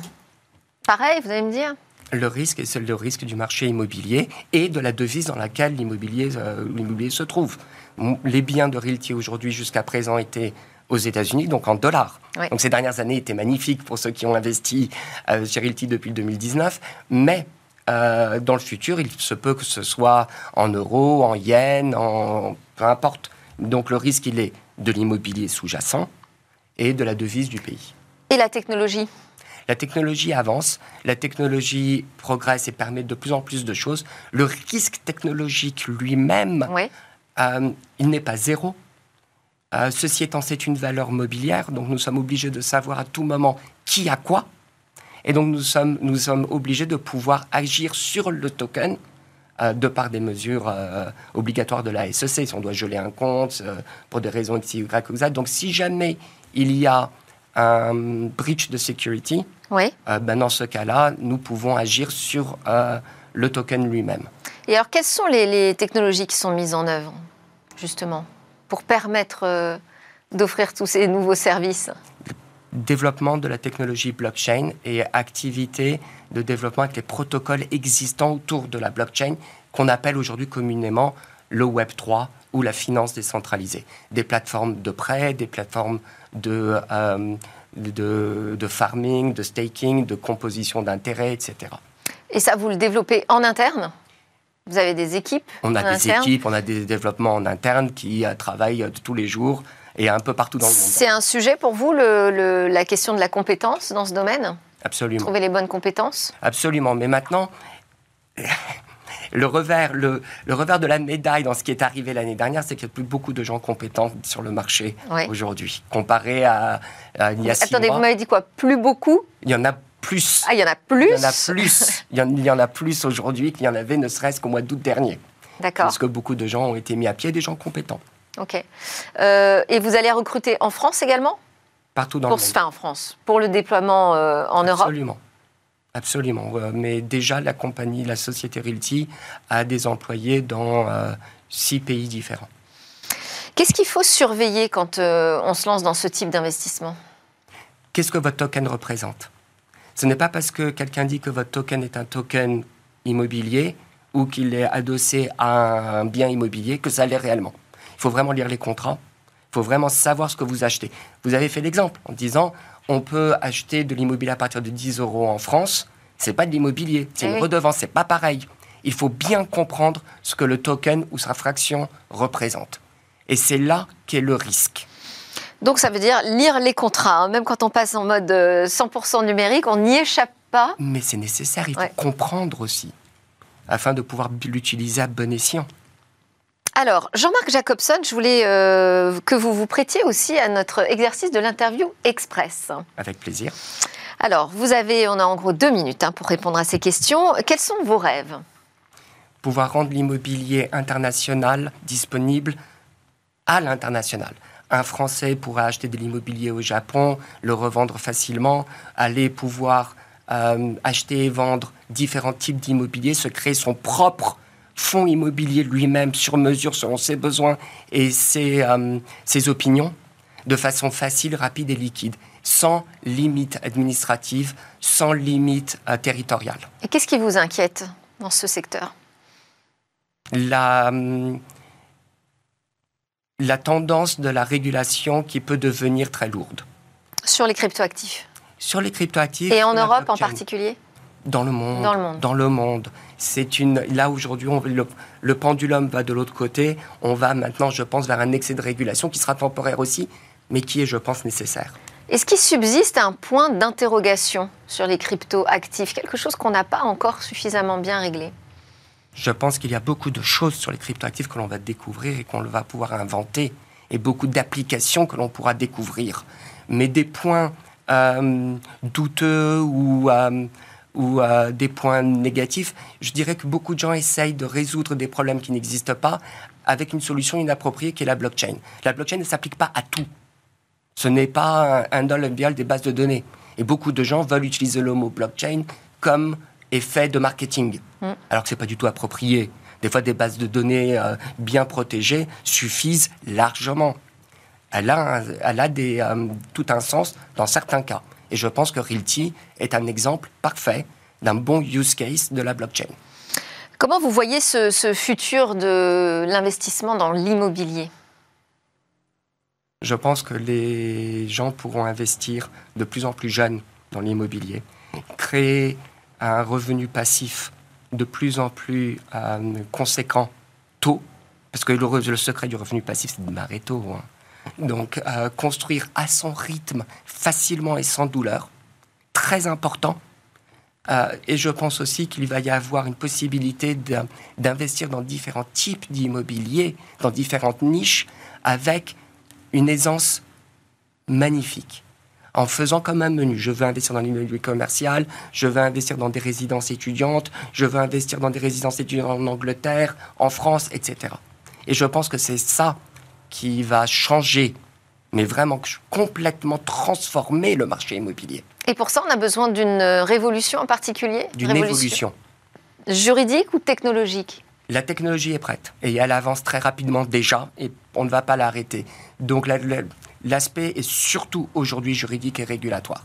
[0.86, 1.74] Pareil, vous allez me dire?
[2.12, 6.30] Le risque est le risque du marché immobilier et de la devise dans laquelle l'immobilier
[7.10, 7.56] se trouve.
[8.24, 10.52] Les biens de Realty aujourd'hui jusqu'à présent étaient
[10.88, 12.20] aux États-Unis, donc en dollars.
[12.50, 14.90] Donc ces dernières années étaient magnifiques pour ceux qui ont investi
[15.26, 17.46] chez Realty depuis 2019, mais
[17.88, 22.56] euh, dans le futur, il se peut que ce soit en euros, en yens, en
[22.74, 23.30] peu importe.
[23.58, 26.08] Donc le risque, il est de l'immobilier sous-jacent
[26.78, 27.94] et de la devise du pays.
[28.30, 29.08] Et la technologie?
[29.68, 34.04] La technologie avance, la technologie progresse et permet de plus en plus de choses.
[34.30, 36.68] Le risque technologique lui-même,
[37.38, 38.74] euh, il n'est pas zéro.
[39.74, 43.24] Euh, ceci étant, c'est une valeur mobilière, donc nous sommes obligés de savoir à tout
[43.24, 44.46] moment qui a quoi.
[45.24, 48.96] Et donc nous sommes, nous sommes obligés de pouvoir agir sur le token
[49.60, 50.72] euh, de par des mesures
[51.34, 52.46] obligatoires de la SEC.
[52.46, 53.62] Si on doit geler un compte
[54.08, 55.32] pour des raisons X, Y ou Z.
[55.32, 56.16] Donc si jamais
[56.54, 57.10] il y a
[57.56, 57.94] un
[58.36, 59.92] breach de security, oui.
[60.06, 62.56] ben dans ce cas-là, nous pouvons agir sur
[63.32, 64.22] le token lui-même.
[64.68, 67.12] Et alors, quelles sont les, les, technologies qui sont mises en œuvre,
[67.76, 68.24] justement,
[68.68, 69.78] pour permettre
[70.32, 71.90] d'offrir tous ces nouveaux services?
[72.72, 76.00] Développement de la technologie blockchain et activité
[76.32, 79.36] de développement avec les protocoles existants autour de la blockchain
[79.72, 81.14] qu'on appelle aujourd'hui communément
[81.48, 83.84] le Web 3 ou la finance décentralisée.
[84.10, 86.00] Des plateformes de prêt, des plateformes
[86.32, 87.36] de, euh,
[87.76, 91.72] de, de, farming, de staking, de composition d'intérêts, etc.
[92.30, 93.92] Et ça, vous le développez en interne?
[94.68, 98.26] Vous avez des équipes On a des équipes, on a des développements en interne qui
[98.26, 99.62] euh, travaillent tous les jours
[99.96, 100.80] et un peu partout dans le monde.
[100.80, 104.56] C'est un sujet pour vous, le, la question de la compétence dans ce domaine?
[104.82, 105.20] Absolument.
[105.20, 106.32] Trouver les bonnes compétences?
[106.42, 106.96] Absolument.
[106.96, 107.48] Mais maintenant,
[109.32, 112.64] le revers, le, le, revers de la médaille dans ce qui est arrivé l'année dernière,
[112.64, 114.96] c'est qu'il n'y a plus beaucoup de gens compétents sur le marché
[115.28, 116.80] aujourd'hui, comparé à,
[117.32, 118.42] il y a six Attendez, vous m'avez dit quoi?
[118.42, 119.20] Plus beaucoup?
[119.42, 120.44] Il y en a plus.
[120.46, 122.04] Ah, il y en a plus Il y en a plus.
[122.12, 124.40] il, y en, il y en a plus aujourd'hui qu'il y en avait ne serait-ce
[124.40, 125.18] qu'au mois d'août dernier.
[125.58, 125.86] D'accord.
[125.86, 128.00] Parce que beaucoup de gens ont été mis à pied, des gens compétents.
[128.38, 128.62] Ok.
[129.18, 131.38] Euh, et vous allez recruter en France également?
[131.94, 132.40] Partout dans le monde.
[132.40, 134.82] Enfin, en France, pour le déploiement euh, en Europe?
[134.82, 135.18] Absolument.
[135.94, 136.52] Absolument.
[136.54, 139.08] Euh, mais déjà, la compagnie, la société Realty
[139.50, 140.86] a des employés dans
[141.48, 142.48] six pays différents.
[143.54, 146.94] Qu'est-ce qu'il faut surveiller quand on se lance dans ce type d'investissement?
[147.92, 149.30] Qu'est-ce que votre token représente?
[149.96, 152.64] Ce n'est pas parce que quelqu'un dit que votre token est un token
[153.06, 153.74] immobilier
[154.12, 157.54] ou qu'il est adossé à un bien immobilier que ça l'est réellement.
[157.96, 158.98] Il faut vraiment lire les contrats.
[159.50, 160.90] Il faut vraiment savoir ce que vous achetez.
[161.24, 162.52] Vous avez fait l'exemple en disant
[162.88, 165.88] on peut acheter de l'immobilier à partir de 10 euros en France.
[166.18, 168.46] C'est pas de l'immobilier, c'est une eh redevance, c'est pas pareil.
[168.84, 172.82] Il faut bien comprendre ce que le token ou sa fraction représente.
[173.28, 174.86] Et c'est là qu'est le risque.
[175.62, 177.28] Donc ça veut dire lire les contrats, hein.
[177.28, 180.74] même quand on passe en mode 100% numérique, on n'y échappe pas.
[180.78, 182.92] Mais c'est nécessaire, il faut comprendre aussi,
[183.68, 185.66] afin de pouvoir l'utiliser à bon escient.
[186.78, 191.38] Alors, Jean-Marc Jacobson, je voulais euh, que vous vous prêtiez aussi à notre exercice de
[191.38, 192.70] l'interview express.
[192.98, 193.50] Avec plaisir.
[194.20, 197.32] Alors, vous avez, on a en gros deux minutes hein, pour répondre à ces questions.
[197.46, 198.38] Quels sont vos rêves?
[199.40, 202.54] Pouvoir rendre l'immobilier international disponible
[203.46, 204.34] à l'international.
[204.70, 209.94] Un Français pourrait acheter de l'immobilier au Japon, le revendre facilement, aller pouvoir
[210.30, 214.38] euh, acheter et vendre différents types d'immobilier, se créer son propre
[214.74, 217.56] fonds immobilier lui-même sur mesure selon ses besoins
[217.92, 219.94] et ses, euh, ses opinions
[220.46, 226.60] de façon facile, rapide et liquide, sans limite administrative, sans limite euh, territoriale.
[226.82, 227.84] Et qu'est-ce qui vous inquiète
[228.20, 228.94] dans ce secteur?
[230.32, 231.40] La, hum,
[233.38, 236.62] la tendance de la régulation qui peut devenir très lourde.
[237.24, 238.26] Sur les cryptoactifs
[238.58, 239.52] Sur les cryptoactifs.
[239.52, 240.76] Et en Europe en particulier?
[241.26, 241.82] Dans le monde.
[241.82, 242.20] Dans le monde.
[242.20, 242.88] Dans le monde.
[243.18, 243.80] C'est une.
[243.92, 244.86] Là aujourd'hui, le,
[245.20, 246.78] le, pendulum va de l'autre côté.
[247.02, 250.08] On va maintenant, je pense, vers un excès de régulation qui sera temporaire aussi,
[250.50, 251.74] mais qui est, je pense, nécessaire.
[252.08, 256.82] Est-ce qu'il subsiste un point d'interrogation sur les cryptos actifs, quelque chose qu'on n'a pas
[256.82, 258.32] encore suffisamment bien réglé?
[259.16, 262.20] Je pense qu'il y a beaucoup de choses sur les cryptoactifs que l'on va découvrir
[262.20, 263.52] et qu'on va pouvoir inventer,
[263.90, 266.24] et beaucoup d'applications que l'on pourra découvrir.
[266.68, 267.52] Mais des points
[267.90, 270.46] euh, douteux ou euh,
[270.94, 275.08] ou euh, des points négatifs, je dirais que beaucoup de gens essayent de résoudre des
[275.08, 276.20] problèmes qui n'existent pas
[276.64, 278.56] avec une solution inappropriée qui est la blockchain.
[278.84, 280.06] La blockchain ne s'applique pas à tout.
[280.94, 283.24] Ce n'est pas un, un des bases de données.
[283.58, 285.64] Et beaucoup de gens veulent utiliser le mot blockchain
[286.00, 286.36] comme
[286.72, 288.12] effet de marketing, mm.
[288.30, 289.50] alors que ce n'est pas du tout approprié.
[289.82, 293.96] Des fois, des bases de données euh, bien protégées suffisent largement.
[294.70, 298.02] Elle a, elle a des, euh, tout un sens dans certains cas.
[298.30, 300.86] Et je pense que Realty est un exemple parfait
[301.22, 302.86] d'un bon use case de la blockchain.
[303.78, 307.90] Comment vous voyez ce, futur de l'investissement dans l'immobilier?
[309.82, 313.60] Je pense que les gens pourront investir de plus en plus jeunes
[313.92, 314.62] dans l'immobilier,
[315.18, 315.76] créer
[316.20, 317.52] un revenu passif
[317.92, 320.30] de plus en plus euh, conséquent
[320.80, 321.02] tôt,
[321.52, 323.84] parce que le, secret du revenu passif, c'est de démarrer tôt.
[323.94, 324.02] Hein.
[324.58, 328.50] Donc, euh, construire à son rythme, facilement et sans douleur,
[329.12, 329.98] très important.
[330.88, 333.76] Euh, et je pense aussi qu'il va y avoir une possibilité
[334.38, 338.06] d'investir dans différents types d'immobilier, dans différentes niches,
[338.44, 338.94] avec
[339.52, 340.22] une aisance
[341.08, 341.82] magnifique.
[342.36, 346.10] En faisant comme un menu, je veux investir dans l'immobilier commercial, je veux investir dans
[346.10, 351.14] des résidences étudiantes, je veux investir dans des résidences étudiantes en Angleterre, en France, etc.
[351.66, 352.76] Et je pense que c'est ça
[353.30, 354.52] qui va changer,
[355.12, 358.44] mais vraiment complètement transformer le marché immobilier.
[358.68, 361.28] Et pour ça, on a besoin d'une révolution en particulier?
[361.36, 362.12] D'une évolution.
[362.86, 364.44] Juridique ou technologique?
[364.68, 368.36] La technologie est prête et elle avance très rapidement déjà et on ne va pas
[368.36, 368.84] l'arrêter.
[369.20, 369.46] Donc
[370.26, 373.02] l'aspect est surtout aujourd'hui juridique et régulatoire.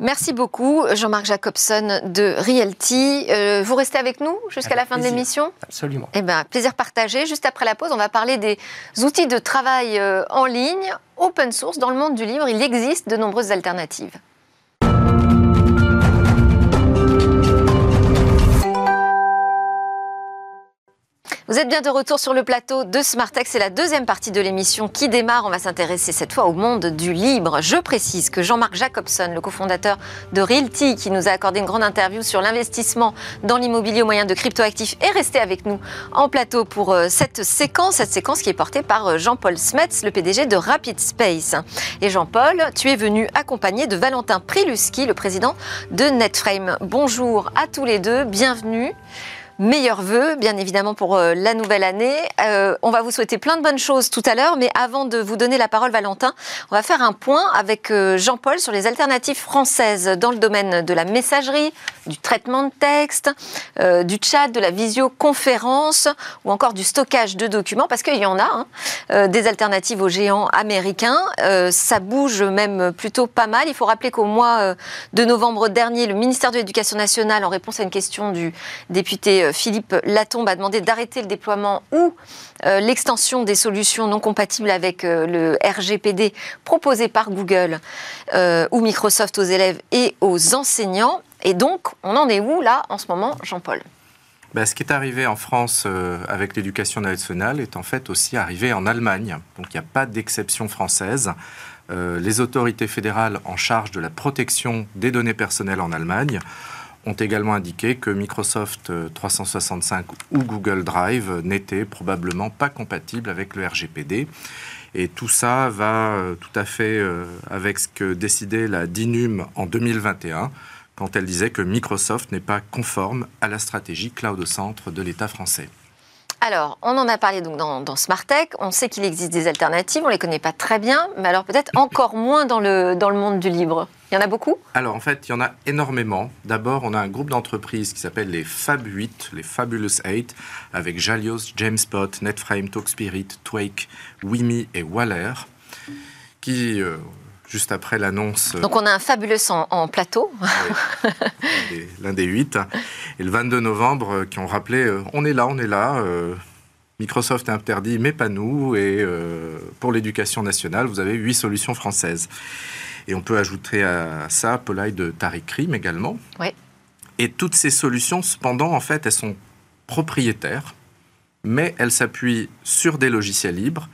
[0.00, 3.26] Merci beaucoup, Jean-Marc Jacobson de Realty.
[3.30, 5.52] Euh, vous restez avec nous jusqu'à la fin de l'émission?
[5.62, 6.08] Absolument.
[6.14, 7.26] Eh bien, plaisir partagé.
[7.26, 8.58] Juste après la pause, on va parler des
[9.02, 11.78] outils de travail euh, en ligne, open source.
[11.78, 14.14] Dans le monde du livre, il existe de nombreuses alternatives.
[21.50, 23.46] Vous êtes bien de retour sur le plateau de Smartech.
[23.48, 25.44] C'est la deuxième partie de l'émission qui démarre.
[25.46, 27.62] On va s'intéresser cette fois au monde du libre.
[27.62, 29.96] Je précise que Jean-Marc Jacobson, le cofondateur
[30.34, 34.26] de Realty, qui nous a accordé une grande interview sur l'investissement dans l'immobilier au moyen
[34.26, 35.80] de cryptoactifs, est resté avec nous
[36.12, 37.94] en plateau pour euh, cette séquence.
[37.94, 41.54] Cette séquence qui est portée par euh, Jean-Paul Smets, le PDG de Rapid Space.
[42.02, 45.54] Et Jean-Paul, tu es venu accompagné de Valentin Priluski, le président
[45.92, 46.76] de Netframe.
[46.82, 48.24] Bonjour à tous les deux.
[48.24, 48.94] Bienvenue
[49.58, 52.16] meilleurs voeux, bien évidemment, pour euh, la nouvelle année.
[52.40, 55.18] Euh, on va vous souhaiter plein de bonnes choses tout à l'heure, mais avant de
[55.18, 56.32] vous donner la parole, Valentin,
[56.70, 60.84] on va faire un point avec euh, Jean-Paul sur les alternatives françaises dans le domaine
[60.84, 61.72] de la messagerie,
[62.06, 63.30] du traitement de texte,
[64.04, 66.08] du chat, de la visioconférence
[66.44, 68.66] ou encore du stockage de documents, parce qu'il y en a
[69.10, 71.18] hein, des alternatives aux géants américains.
[71.70, 73.68] ça bouge même plutôt pas mal.
[73.68, 74.74] Il faut rappeler qu'au mois
[75.12, 78.54] de novembre dernier, le ministère de l'Éducation nationale, en réponse à une question du
[78.90, 82.14] député Philippe Latombe a demandé d'arrêter le déploiement ou
[82.66, 86.32] euh, l'extension des solutions non compatibles avec euh, le RGPD
[86.64, 87.80] proposé par Google
[88.72, 91.22] ou Microsoft aux élèves et aux enseignants.
[91.42, 93.80] Et donc, on en est où là en ce moment, Jean-Paul?
[94.54, 98.36] Bah, ce qui est arrivé en France euh, avec l'éducation nationale est en fait aussi
[98.36, 99.38] arrivé en Allemagne.
[99.56, 101.32] Donc il n'y a pas d'exception française.
[101.90, 106.38] Euh, les autorités fédérales en charge de la protection des données personnelles en Allemagne
[107.08, 113.56] ont également indiqué que Microsoft 365 euh, ou Google Drive n'étaient probablement pas compatibles avec
[113.56, 114.28] le RGPD.
[114.94, 116.98] Et tout ça va tout à fait
[117.50, 120.50] avec ce que décidait la DINUM en 2021
[120.96, 125.28] quand elle disait que Microsoft n'est pas conforme à la stratégie cloud centre de l'État
[125.28, 125.68] français.
[126.40, 128.48] Alors, on en a parlé donc dans, dans Tech.
[128.60, 131.72] On sait qu'il existe des alternatives, on les connaît pas très bien, mais alors peut-être
[131.74, 133.88] encore moins dans le, dans le monde du libre.
[134.10, 134.56] Il y en a beaucoup?
[134.72, 136.30] Alors en fait, il y en a énormément.
[136.44, 140.34] D'abord, on a un groupe d'entreprises qui s'appelle les Fab 8, les Fabulous 8,
[140.72, 143.88] avec Jalios, Jamespot, Netframe, Talkspirit, Twake,
[144.22, 145.32] Wimi et Waller,
[146.40, 146.98] qui euh,
[147.48, 148.54] juste après l'annonce.
[148.56, 150.30] Donc on a un fabuleux en, plateau.
[152.02, 152.58] L'un des huit.
[153.18, 155.96] Et le 22 novembre, euh, qui ont rappelé, euh, on est là, on est là.
[155.96, 156.34] Euh,
[157.00, 158.74] Microsoft est interdit, mais pas nous.
[158.74, 159.06] Et
[159.78, 162.28] pour l'éducation nationale, vous avez huit solutions françaises.
[163.06, 166.18] Et on peut ajouter à ça Polai de Tariq Krim également.
[166.40, 166.48] Oui.
[167.18, 169.36] Et toutes ces solutions, cependant, en fait, elles sont
[169.86, 170.74] propriétaires,
[171.44, 173.88] mais elles s'appuient sur des logiciels libres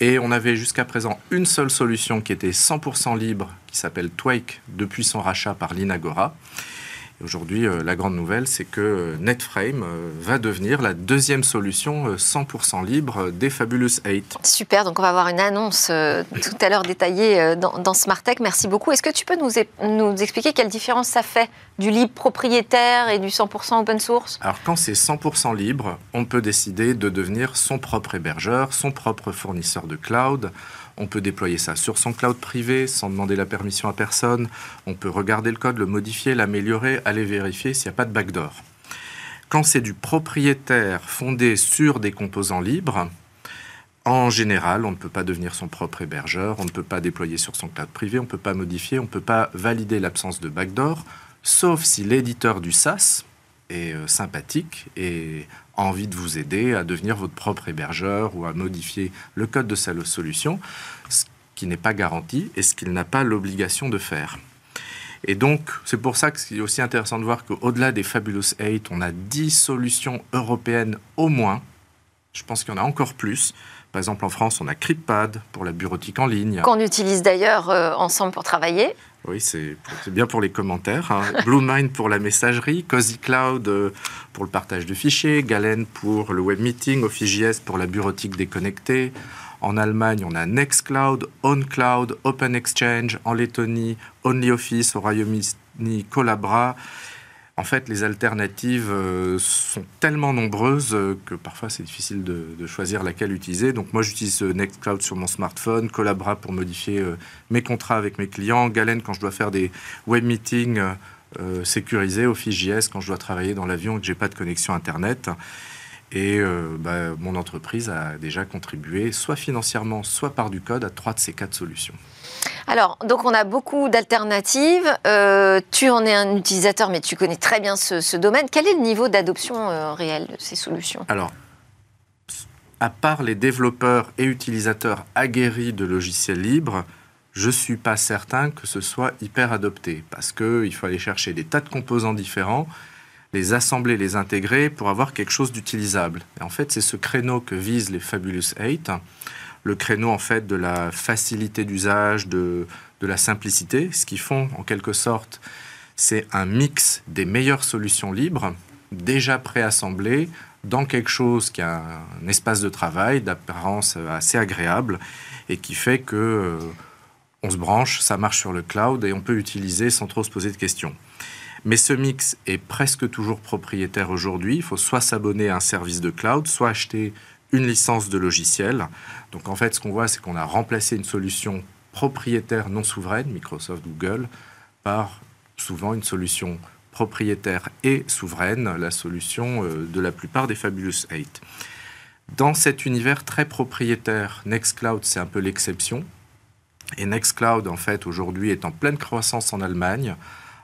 [0.00, 4.60] et on avait jusqu'à présent une seule solution qui était 100% libre, qui s'appelle Twake,
[4.68, 6.34] depuis son rachat par l'Inagora.
[7.22, 12.14] Aujourd'hui, euh, la grande nouvelle, c'est que euh, Netframe euh, va devenir la deuxième solution
[12.14, 14.38] 100% libre des Fabulous 8.
[14.44, 18.38] Super, donc on va avoir une annonce tout à l'heure détaillée dans, dans SmartTech.
[18.38, 18.92] Merci beaucoup.
[18.92, 19.50] Est-ce que tu peux nous,
[19.82, 21.50] nous, expliquer quelle différence ça fait
[21.80, 24.38] du libre propriétaire et du 100% open source?
[24.40, 29.32] Alors quand c'est 100% libre, on peut décider de devenir son propre hébergeur, son propre
[29.32, 30.52] fournisseur de cloud.
[30.98, 34.48] On peut déployer ça sur son cloud privé sans demander la permission à personne.
[34.86, 38.12] On peut regarder le code, le modifier, l'améliorer, aller vérifier s'il n'y a pas de
[38.12, 38.52] backdoor.
[39.48, 43.08] Quand c'est du propriétaire fondé sur des composants libres,
[44.04, 47.36] en général, on ne peut pas devenir son propre hébergeur, on ne peut pas déployer
[47.36, 50.40] sur son cloud privé, on ne peut pas modifier, on ne peut pas valider l'absence
[50.40, 51.04] de backdoor,
[51.42, 53.24] sauf si l'éditeur du SaaS
[53.70, 55.46] est euh, sympathique et
[55.78, 59.74] envie de vous aider à devenir votre propre hébergeur ou à modifier le code de
[59.74, 60.60] sa solution,
[61.08, 64.38] ce qui n'est pas garanti et ce qu'il n'a pas l'obligation de faire.
[65.24, 68.88] Et donc, c'est pour ça que c'est aussi intéressant de voir qu'au-delà des Fabulous 8,
[68.90, 71.62] on a 10 solutions européennes au moins.
[72.32, 73.52] Je pense qu'il y en a encore plus.
[73.90, 76.60] Par exemple, en France, on a CryptPad pour la bureautique en ligne.
[76.62, 78.94] Qu'on utilise d'ailleurs euh, ensemble pour travailler.
[79.26, 79.76] Oui, c'est
[80.06, 81.10] bien pour les commentaires.
[81.12, 81.22] Hein.
[81.44, 83.90] BlueMind pour la messagerie, Cozy Cloud euh,
[84.32, 89.12] pour le partage de fichiers, Galen pour le web meeting, Office.js pour la bureautique déconnectée.
[89.60, 93.18] En Allemagne, on a Nextcloud, OnCloud, OpenExchange.
[93.24, 94.94] En Lettonie, OnlyOffice.
[94.94, 96.76] Au Royaume-Uni, Collabra
[97.58, 103.02] en fait, les alternatives euh, sont tellement nombreuses euh, que parfois c'est difficile de, choisir
[103.02, 103.72] laquelle utiliser.
[103.72, 107.04] Donc moi, j'utilise euh, Nextcloud sur mon smartphone, Collabra pour modifier
[107.50, 109.72] mes contrats avec mes clients, Galen quand je dois faire des
[110.06, 110.80] web meetings
[111.64, 115.28] sécurisés, Office.js quand je dois travailler dans l'avion et que j'ai pas de connexion Internet.
[116.12, 116.40] Et
[116.78, 121.18] bah, mon entreprise a déjà contribué, soit financièrement, soit par du code, à trois de
[121.18, 121.94] ces quatre solutions.
[122.66, 124.86] Alors, donc on a beaucoup d'alternatives.
[125.06, 128.46] Euh, tu en es un utilisateur, mais tu connais très bien ce, domaine.
[128.50, 131.04] Quel est le niveau d'adoption euh, réel de ces solutions?
[131.08, 131.32] Alors,
[132.80, 136.84] à part les développeurs et utilisateurs aguerris de logiciels libres,
[137.32, 141.32] je ne suis pas certain que ce soit hyper adopté, parce qu'il faut aller chercher
[141.32, 142.66] des tas de composants différents,
[143.32, 146.22] les assembler, les intégrer pour avoir quelque chose d'utilisable.
[146.40, 148.90] Et en fait, c'est ce créneau que visent les Fabulous 8
[149.64, 152.66] le créneau en fait de la facilité d'usage, de,
[153.00, 153.90] de la simplicité.
[153.92, 155.40] Ce qu'ils font en quelque sorte,
[155.96, 158.54] c'est un mix des meilleures solutions libres,
[158.92, 160.28] déjà préassemblées,
[160.64, 161.82] dans quelque chose qui a
[162.22, 164.98] un espace de travail d'apparence assez agréable
[165.48, 166.58] et qui fait que euh,
[167.42, 170.30] on se branche, ça marche sur le cloud et on peut utiliser sans trop se
[170.30, 170.94] poser de questions.
[171.64, 174.56] Mais ce mix est presque toujours propriétaire aujourd'hui.
[174.56, 177.12] Il faut soit s'abonner à un service de cloud, soit acheter
[177.52, 178.88] une licence de logiciel.
[179.32, 183.30] Donc en fait, ce qu'on voit, c'est qu'on a remplacé une solution propriétaire non souveraine,
[183.30, 184.28] Microsoft, Google,
[184.82, 185.20] par
[185.56, 186.58] souvent une solution
[186.92, 191.40] propriétaire et souveraine, la solution euh, de la plupart des Fabulous 8.
[192.36, 196.04] Dans cet univers très propriétaire, Nextcloud, c'est un peu l'exception.
[196.96, 200.16] Et Nextcloud, en fait, aujourd'hui, est en pleine croissance en Allemagne,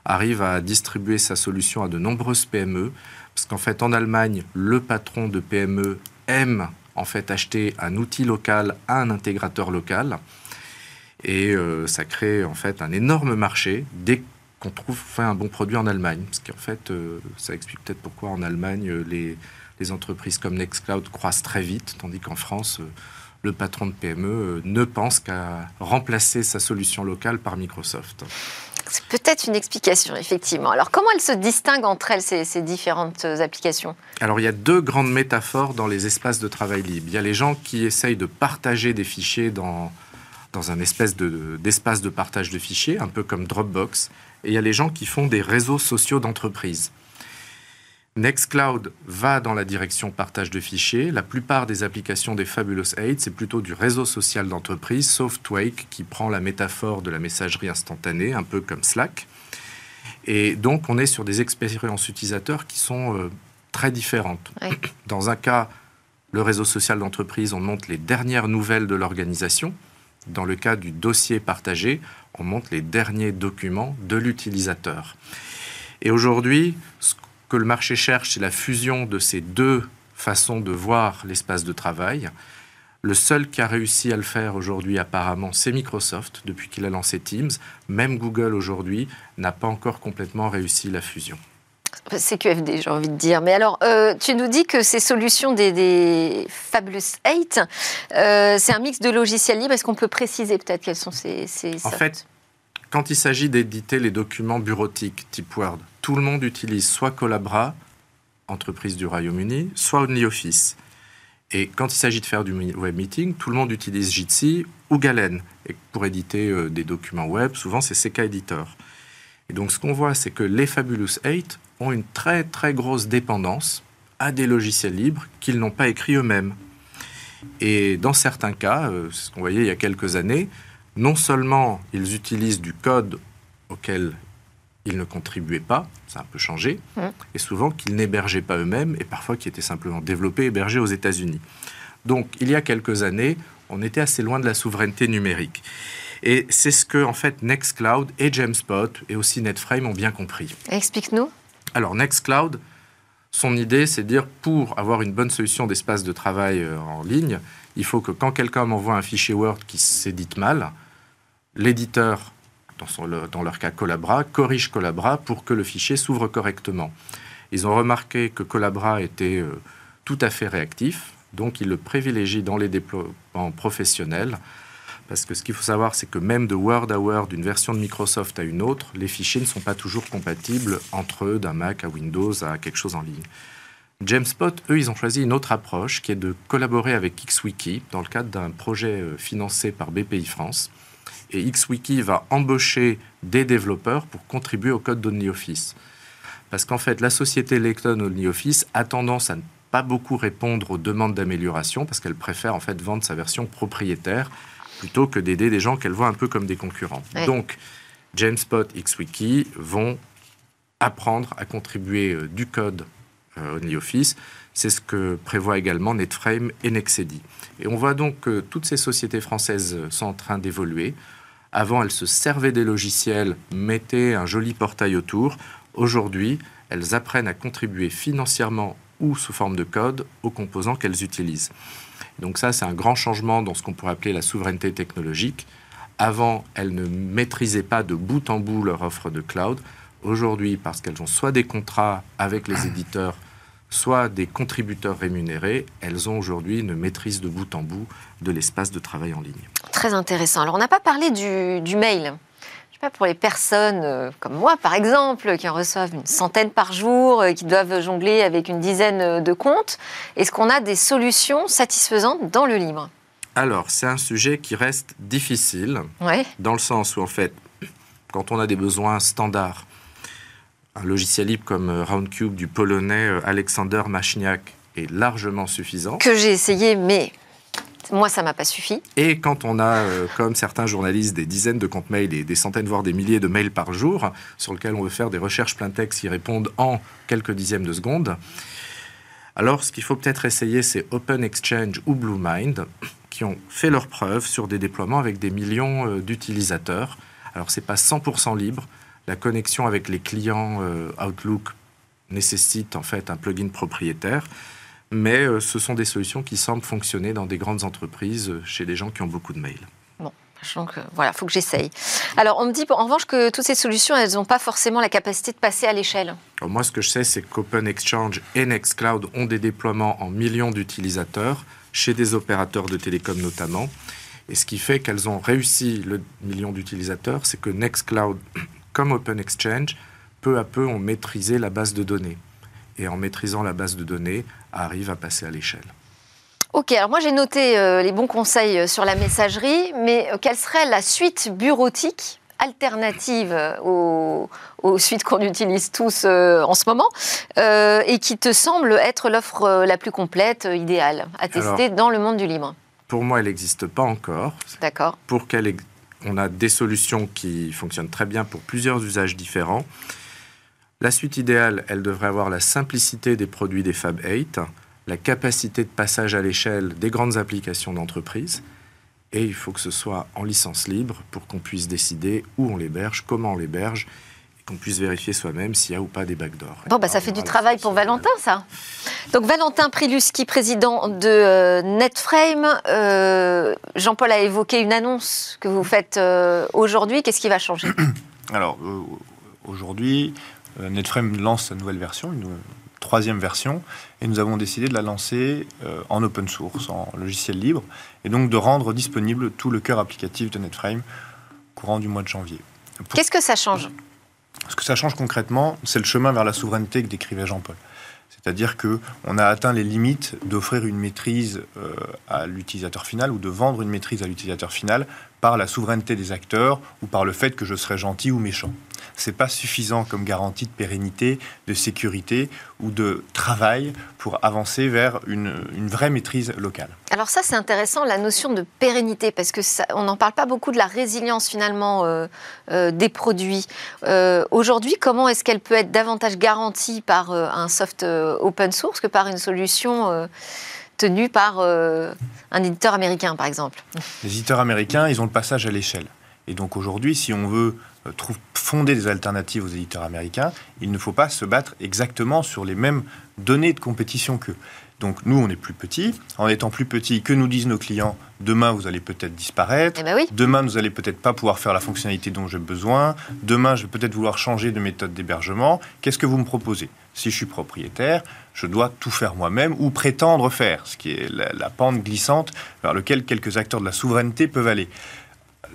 [0.05, 2.91] arrive à distribuer sa solution à de nombreuses PME,
[3.33, 8.23] parce qu'en fait, en Allemagne, le patron de PME aime en fait acheter un outil
[8.23, 10.19] local à un intégrateur local.
[11.23, 13.85] Et euh, ça crée en fait un énorme marché.
[13.93, 14.21] Dès
[14.59, 16.23] qu'on trouve fait un bon produit en Allemagne.
[16.25, 16.93] Parce qu'en fait,
[17.35, 19.37] ça explique peut-être pourquoi en Allemagne, les,
[19.79, 22.79] les entreprises comme Nextcloud croissent très vite, tandis qu'en France,
[23.43, 28.25] le patron de PME ne pense qu'à remplacer sa solution locale par Microsoft.
[28.89, 30.69] C'est peut-être une explication, effectivement.
[30.71, 33.95] Alors, comment elles se distinguent entre elles, ces, différentes applications?
[34.21, 37.07] Alors, il y a deux grandes métaphores dans les espaces de travail libre.
[37.07, 39.91] Il y a les gens qui essayent de partager des fichiers dans,
[40.53, 44.11] dans un espèce d'espace de, de partage de fichiers, un peu comme Dropbox.
[44.43, 46.91] Et il y a les gens qui font des réseaux sociaux d'entreprise.
[48.17, 51.11] Nextcloud va dans la direction partage de fichiers.
[51.11, 55.87] La plupart des applications des Fabulous 8, c'est plutôt du réseau social d'entreprise, sauf Twake
[55.89, 59.27] qui prend la métaphore de la messagerie instantanée, un peu comme Slack.
[60.27, 63.29] Et donc, on est sur des expériences utilisateurs qui sont euh,
[63.73, 64.53] très différentes.
[65.07, 65.69] Dans un cas,
[66.31, 69.73] le réseau social d'entreprise, on montre les dernières nouvelles de l'organisation.
[70.27, 71.99] Dans le cas du dossier partagé,
[72.39, 75.17] on montre les derniers documents de l'utilisateur.
[76.01, 77.13] Et aujourd'hui, ce
[77.55, 81.71] que le marché cherche, c'est la fusion de ces deux façons de voir l'espace de
[81.71, 82.29] travail.
[83.01, 86.89] Le seul qui a réussi à le faire aujourd'hui, apparemment, c'est Microsoft, depuis qu'il a
[86.89, 87.51] lancé Teams.
[87.87, 91.37] Même Google, aujourd'hui, n'a pas encore complètement réussi la fusion.
[92.17, 93.39] C'est QFD, j'ai envie de dire.
[93.39, 97.61] Mais alors, euh, tu nous dis que ces solutions des, Fabulous 8,
[98.15, 99.71] euh, c'est un mix de logiciels libres.
[99.71, 102.27] Est-ce qu'on peut préciser peut-être quels sont ces, ces En fait,
[102.89, 107.73] quand il s'agit d'éditer les documents bureautiques type Word, tout le monde utilise soit Collabra,
[108.47, 110.77] entreprise du Royaume-Uni, soit OnlyOffice.
[111.49, 114.99] Et quand il s'agit de faire du web meeting, tout le monde utilise Jitsi ou
[114.99, 115.41] Galen.
[115.67, 118.77] Et pour éditer euh, des documents web, souvent c'est CK Editor.
[119.49, 123.07] Et donc ce qu'on voit, c'est que les Fabulous 8 ont une très très grosse
[123.07, 123.81] dépendance
[124.19, 126.53] à des logiciels libres qu'ils n'ont pas écrits eux-mêmes.
[127.61, 130.49] Et dans certains cas, euh, ce qu'on voyait il y a quelques années,
[130.97, 133.19] non seulement ils utilisent du code
[133.69, 134.13] auquel
[134.85, 137.01] ils ne contribuaient pas, ça a un peu changé, mmh.
[137.33, 141.41] et souvent qu'ils n'hébergeaient pas eux-mêmes, et parfois qui étaient simplement développés, hébergés aux États-Unis.
[142.05, 143.37] Donc, il y a quelques années,
[143.69, 145.63] on était assez loin de la souveraineté numérique.
[146.21, 150.55] Et c'est ce que, en fait, Nextcloud et Jamspot et aussi Netframe ont bien compris.
[150.69, 151.29] Explique-nous.
[151.73, 152.59] Alors, Nextcloud,
[153.31, 157.03] son idée, c'est de dire pour avoir une bonne solution d'espace de travail euh, en
[157.03, 157.39] ligne,
[157.75, 160.71] il faut que quand quelqu'un m'envoie un fichier Word qui s'édite mal,
[161.55, 162.33] l'éditeur
[162.77, 166.91] dans, leur cas Collabra, corrige Collabra pour que le fichier s'ouvre correctement.
[167.51, 169.61] Ils ont remarqué que Collabra était euh,
[170.03, 174.37] tout à fait réactif, donc ils le privilégient dans les déploiements professionnels.
[175.07, 177.73] Parce que ce qu'il faut savoir, c'est que même de Word à Word, d'une version
[177.73, 181.53] de Microsoft à une autre, les fichiers ne sont pas toujours compatibles entre eux, d'un
[181.53, 183.23] Mac à Windows à quelque chose en ligne.
[184.03, 188.01] Jamespot, eux, ils ont choisi une autre approche qui est de collaborer avec XWiki dans
[188.01, 190.71] le cadre d'un projet euh, financé par BPI France
[191.31, 195.75] et XWiki va embaucher des développeurs pour contribuer au code d'OnlyOffice.
[196.49, 200.77] Parce qu'en fait, la société Lecton OnlyOffice a tendance à ne pas beaucoup répondre aux
[200.77, 204.31] demandes d'amélioration parce qu'elle préfère en fait vendre sa version propriétaire
[204.79, 207.03] plutôt que d'aider des gens qu'elle voit un peu comme des concurrents.
[207.25, 207.57] Donc,
[208.15, 209.97] Jamespot, XWiki vont
[210.79, 212.85] apprendre à contribuer euh, du code
[213.37, 214.15] euh, OnlyOffice.
[214.53, 217.21] C'est ce que prévoit également Netframe et Nexedi.
[217.59, 220.93] Et on voit donc que toutes ces sociétés françaises sont en train d'évoluer.
[221.57, 225.37] Avant, elles se servaient des logiciels, mettaient un joli portail autour.
[225.73, 226.37] Aujourd'hui,
[226.67, 231.51] elles apprennent à contribuer financièrement ou sous forme de code aux composants qu'elles utilisent.
[232.19, 235.47] Donc ça, c'est un grand changement dans ce qu'on pourrait appeler la souveraineté technologique.
[235.97, 239.61] Avant, elles ne maîtrisaient pas de bout en bout leur offre de cloud.
[240.03, 243.15] Aujourd'hui, parce qu'elles ont soit des contrats avec les éditeurs,
[243.75, 247.85] soit des contributeurs rémunérés, elles ont aujourd'hui une maîtrise de bout en bout
[248.21, 249.33] de l'espace de travail en ligne.
[249.71, 250.41] Très intéressant.
[250.41, 252.13] Alors, on n'a pas parlé du, mail.
[252.71, 256.05] Je sais pas, pour les personnes euh, comme moi, par exemple, qui en reçoivent une
[256.05, 259.77] centaine par jour, euh, qui doivent jongler avec une dizaine euh, de comptes,
[260.15, 262.89] est-ce qu'on a des solutions satisfaisantes dans le libre
[263.35, 265.81] Alors, c'est un sujet qui reste difficile,
[266.39, 267.33] dans le sens où, en fait,
[268.11, 269.65] quand on a des besoins standards,
[270.75, 275.97] un logiciel libre comme euh, Roundcube du polonais euh, Alexander Machniak est largement suffisant.
[275.97, 277.13] Que j'ai essayé, mais
[277.91, 278.81] moi, ça m'a pas suffi.
[278.97, 282.35] Et quand on a, euh, comme certains journalistes, des dizaines de comptes mails et des
[282.35, 285.55] centaines, voire des milliers de mails par jour, sur lesquels on veut faire des recherches
[285.55, 288.17] plein texte qui répondent en quelques dixièmes de seconde,
[289.37, 292.65] alors ce qu'il faut peut-être essayer, c'est Open Exchange ou BlueMind,
[293.09, 296.97] qui ont fait leurs preuves sur des déploiements avec des millions d'utilisateurs.
[297.33, 298.65] Alors, c'est pas 100% libre,
[299.07, 301.49] la connexion avec les clients euh, Outlook
[302.09, 304.25] nécessite en fait un plugin propriétaire,
[304.91, 308.65] mais euh, ce sont des solutions qui semblent fonctionner dans des grandes entreprises, euh, chez
[308.65, 309.67] des gens qui ont beaucoup de mails.
[309.99, 310.11] Bon,
[310.55, 311.69] Donc voilà, il faut que j'essaye.
[312.17, 314.89] Alors on me dit en revanche que toutes ces solutions, elles n'ont pas forcément la
[314.89, 316.15] capacité de passer à l'échelle.
[316.41, 320.51] Moi, ce que je sais, c'est qu'Open Exchange et Nextcloud ont des déploiements en millions
[320.51, 323.69] d'utilisateurs chez des opérateurs de télécom notamment.
[324.29, 328.17] Et ce qui fait qu'elles ont réussi le million d'utilisateurs, c'est que Nextcloud,
[328.75, 329.77] comme Open Exchange,
[330.21, 332.17] peu à peu ont maîtrisé la base de données.
[332.77, 335.63] Et en maîtrisant la base de données, arrivent à passer à l'échelle.
[336.51, 340.17] Ok, alors moi j'ai noté euh, les bons conseils euh, sur la messagerie, mais euh,
[340.19, 344.29] quelle serait la suite bureautique alternative aux,
[344.77, 346.89] suites qu'on utilise tous en ce moment
[347.37, 352.17] et qui te semble être l'offre la plus complète, idéale, à tester dans le monde
[352.17, 352.53] du libre
[352.89, 354.33] Pour moi, elle n'existe pas encore.
[354.59, 354.97] D'accord.
[355.07, 355.47] Pour qu'elle
[356.05, 359.65] on a des solutions qui fonctionnent très bien pour plusieurs usages différents.
[360.81, 364.39] La suite idéale, elle devrait avoir la simplicité des produits des Fab 8,
[364.87, 368.43] la capacité de passage à l'échelle des grandes applications d'entreprise.
[369.11, 372.57] Et il faut que ce soit en licence libre pour qu'on puisse décider où on
[372.57, 373.87] l'héberge, comment on l'héberge,
[374.45, 376.63] qu'on puisse vérifier soi-même s'il y a ou pas des backdoors.
[376.67, 378.45] Bon, bah, ça fait du travail pour Valentin, ça.
[379.11, 382.47] Donc, Valentin Priluski, président de euh, Netframe.
[382.67, 387.01] Euh, Jean-Paul a évoqué une annonce que vous faites euh, aujourd'hui.
[387.01, 387.67] Qu'est-ce qui va changer?
[388.33, 388.57] Alors,
[389.45, 390.13] aujourd'hui,
[390.59, 392.25] Netframe lance sa nouvelle version, une
[392.85, 393.63] troisième version,
[394.01, 397.63] et nous avons décidé de la lancer euh, en open source, en logiciel libre,
[398.03, 400.83] et donc de rendre disponible tout le cœur applicatif de Netframe
[401.55, 402.39] courant du mois de janvier.
[402.93, 403.69] Qu'est-ce que ça change?
[404.49, 407.55] Ce que ça change concrètement, c'est le chemin vers la souveraineté que décrivait Jean-Paul.
[408.09, 411.73] C'est-à-dire qu'on a atteint les limites d'offrir une maîtrise euh,
[412.07, 414.87] à l'utilisateur final ou de vendre une maîtrise à l'utilisateur final
[415.21, 418.51] par la souveraineté des acteurs ou par le fait que je serais gentil ou méchant
[418.95, 422.29] c'est pas suffisant comme garantie de pérennité, de sécurité
[422.59, 425.33] ou de travail pour avancer vers une,
[425.67, 426.69] vraie maîtrise locale.
[426.91, 429.41] Alors ça, c'est intéressant, la notion de pérennité, parce que
[429.73, 432.07] on n'en parle pas beaucoup de la résilience finalement euh,
[432.51, 433.47] euh, des produits.
[433.83, 438.87] Euh, aujourd'hui, comment est-ce qu'elle peut être davantage garantie par un soft open source que
[438.87, 440.07] par une solution
[440.77, 443.63] tenue par un éditeur américain, par exemple?
[444.03, 445.87] Les éditeurs américains, ils ont le passage à l'échelle.
[446.27, 447.91] Et donc aujourd'hui, si on veut euh,
[448.45, 450.31] fonder des alternatives aux éditeurs américains,
[450.61, 452.83] il ne faut pas se battre exactement sur les mêmes
[453.17, 454.35] données de compétition qu'eux.
[454.79, 455.99] Donc nous, on est plus petits.
[456.19, 459.81] En étant plus petits, que nous disent nos clients Demain, vous allez peut-être disparaître.
[459.81, 460.07] Eh ben oui.
[460.11, 462.95] Demain, vous allez peut-être pas pouvoir faire la fonctionnalité dont j'ai besoin.
[463.23, 465.59] Demain, je vais peut-être vouloir changer de méthode d'hébergement.
[465.81, 466.69] Qu'est-ce que vous me proposez?
[466.93, 471.09] Si je suis propriétaire, je dois tout faire moi-même ou prétendre faire, ce qui est
[471.09, 472.31] la, la pente glissante
[472.61, 474.69] vers laquelle quelques acteurs de la souveraineté peuvent aller.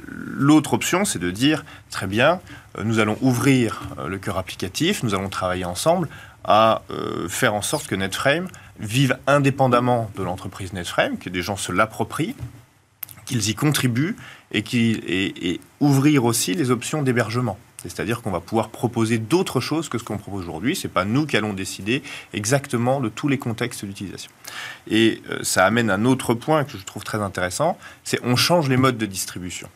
[0.06, 2.40] L'autre option, c'est de dire, très bien,
[2.78, 6.08] euh, nous allons ouvrir euh, le cœur applicatif, nous allons travailler ensemble
[6.44, 8.48] à euh, faire en sorte que Netframe
[8.78, 12.34] vive indépendamment de l'entreprise Netframe, que des gens se l'approprient,
[13.26, 14.16] qu'ils y contribuent
[14.52, 17.58] et, et, ouvrir aussi les options d'hébergement.
[17.82, 20.76] C'est-à-dire qu'on va pouvoir proposer d'autres choses que ce qu'on propose aujourd'hui.
[20.76, 22.02] Ce n'est pas nous qui allons décider
[22.34, 24.30] exactement de tous les contextes d'utilisation.
[24.90, 28.76] Et ça amène un autre point que je trouve très intéressant, c'est on change les
[28.76, 29.68] modes de distribution.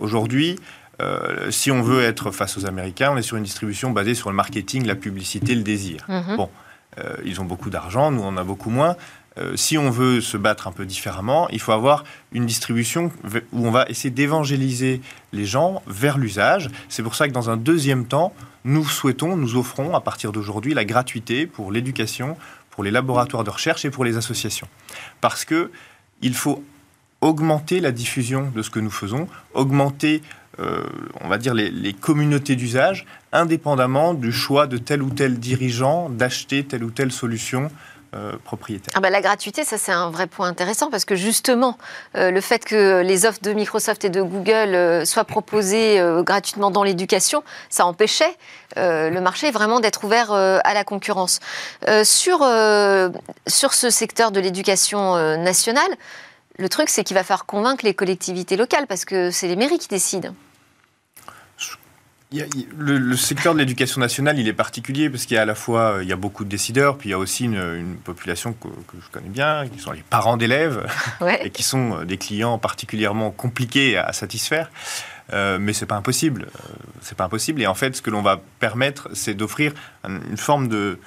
[0.00, 0.56] Aujourd'hui,
[1.00, 4.30] euh, si on veut être face aux Américains, on est sur une distribution basée sur
[4.30, 6.04] le marketing, la publicité, le désir.
[6.08, 6.36] Mhm.
[6.36, 6.50] Bon,
[6.98, 8.96] euh, ils ont beaucoup d'argent, nous on a beaucoup moins.
[9.38, 13.12] Euh, si on veut se battre un peu différemment, il faut avoir une distribution
[13.52, 15.00] où on va essayer d'évangéliser
[15.32, 16.70] les gens vers l'usage.
[16.88, 18.32] C'est pour ça que dans un deuxième temps,
[18.64, 22.36] nous souhaitons, nous offrons à partir d'aujourd'hui la gratuité pour l'éducation,
[22.70, 24.68] pour les laboratoires de recherche et pour les associations.
[25.20, 25.70] Parce que
[26.20, 26.64] il faut
[27.20, 30.22] augmenter la diffusion de ce que nous faisons, augmenter,
[30.60, 30.84] euh,
[31.20, 36.64] on va dire, les, communautés d'usage, indépendamment du choix de tel ou tel dirigeant d'acheter
[36.64, 37.70] telle ou telle solution
[38.14, 38.94] euh, propriétaire.
[38.96, 41.76] Ah bah, la gratuité, ça c'est un vrai point intéressant parce que justement,
[42.16, 46.84] euh, le fait que les offres de Microsoft et de Google soient proposées gratuitement dans
[46.84, 48.36] l'éducation, ça empêchait
[48.76, 51.40] le marché vraiment d'être ouvert à la concurrence.
[52.04, 52.38] sur,
[53.46, 55.90] sur ce secteur de l'éducation nationale,
[56.58, 59.78] le truc, c'est qu'il va falloir convaincre les collectivités locales parce que c'est les mairies
[59.78, 60.34] qui décident.
[62.32, 65.94] le, secteur de l'éducation nationale, il est particulier parce qu'il y a à la fois
[65.94, 68.68] euh, il y a beaucoup de décideurs, puis il y a aussi une, population que,
[69.00, 70.84] je connais bien, qui sont les parents d'élèves
[71.42, 74.70] et qui sont euh, des clients particulièrement compliqués à, satisfaire.
[75.32, 76.48] Euh, mais c'est pas impossible.
[77.02, 77.62] c'est pas impossible.
[77.62, 80.98] Et en fait, ce que l'on va permettre, c'est d'offrir une forme de,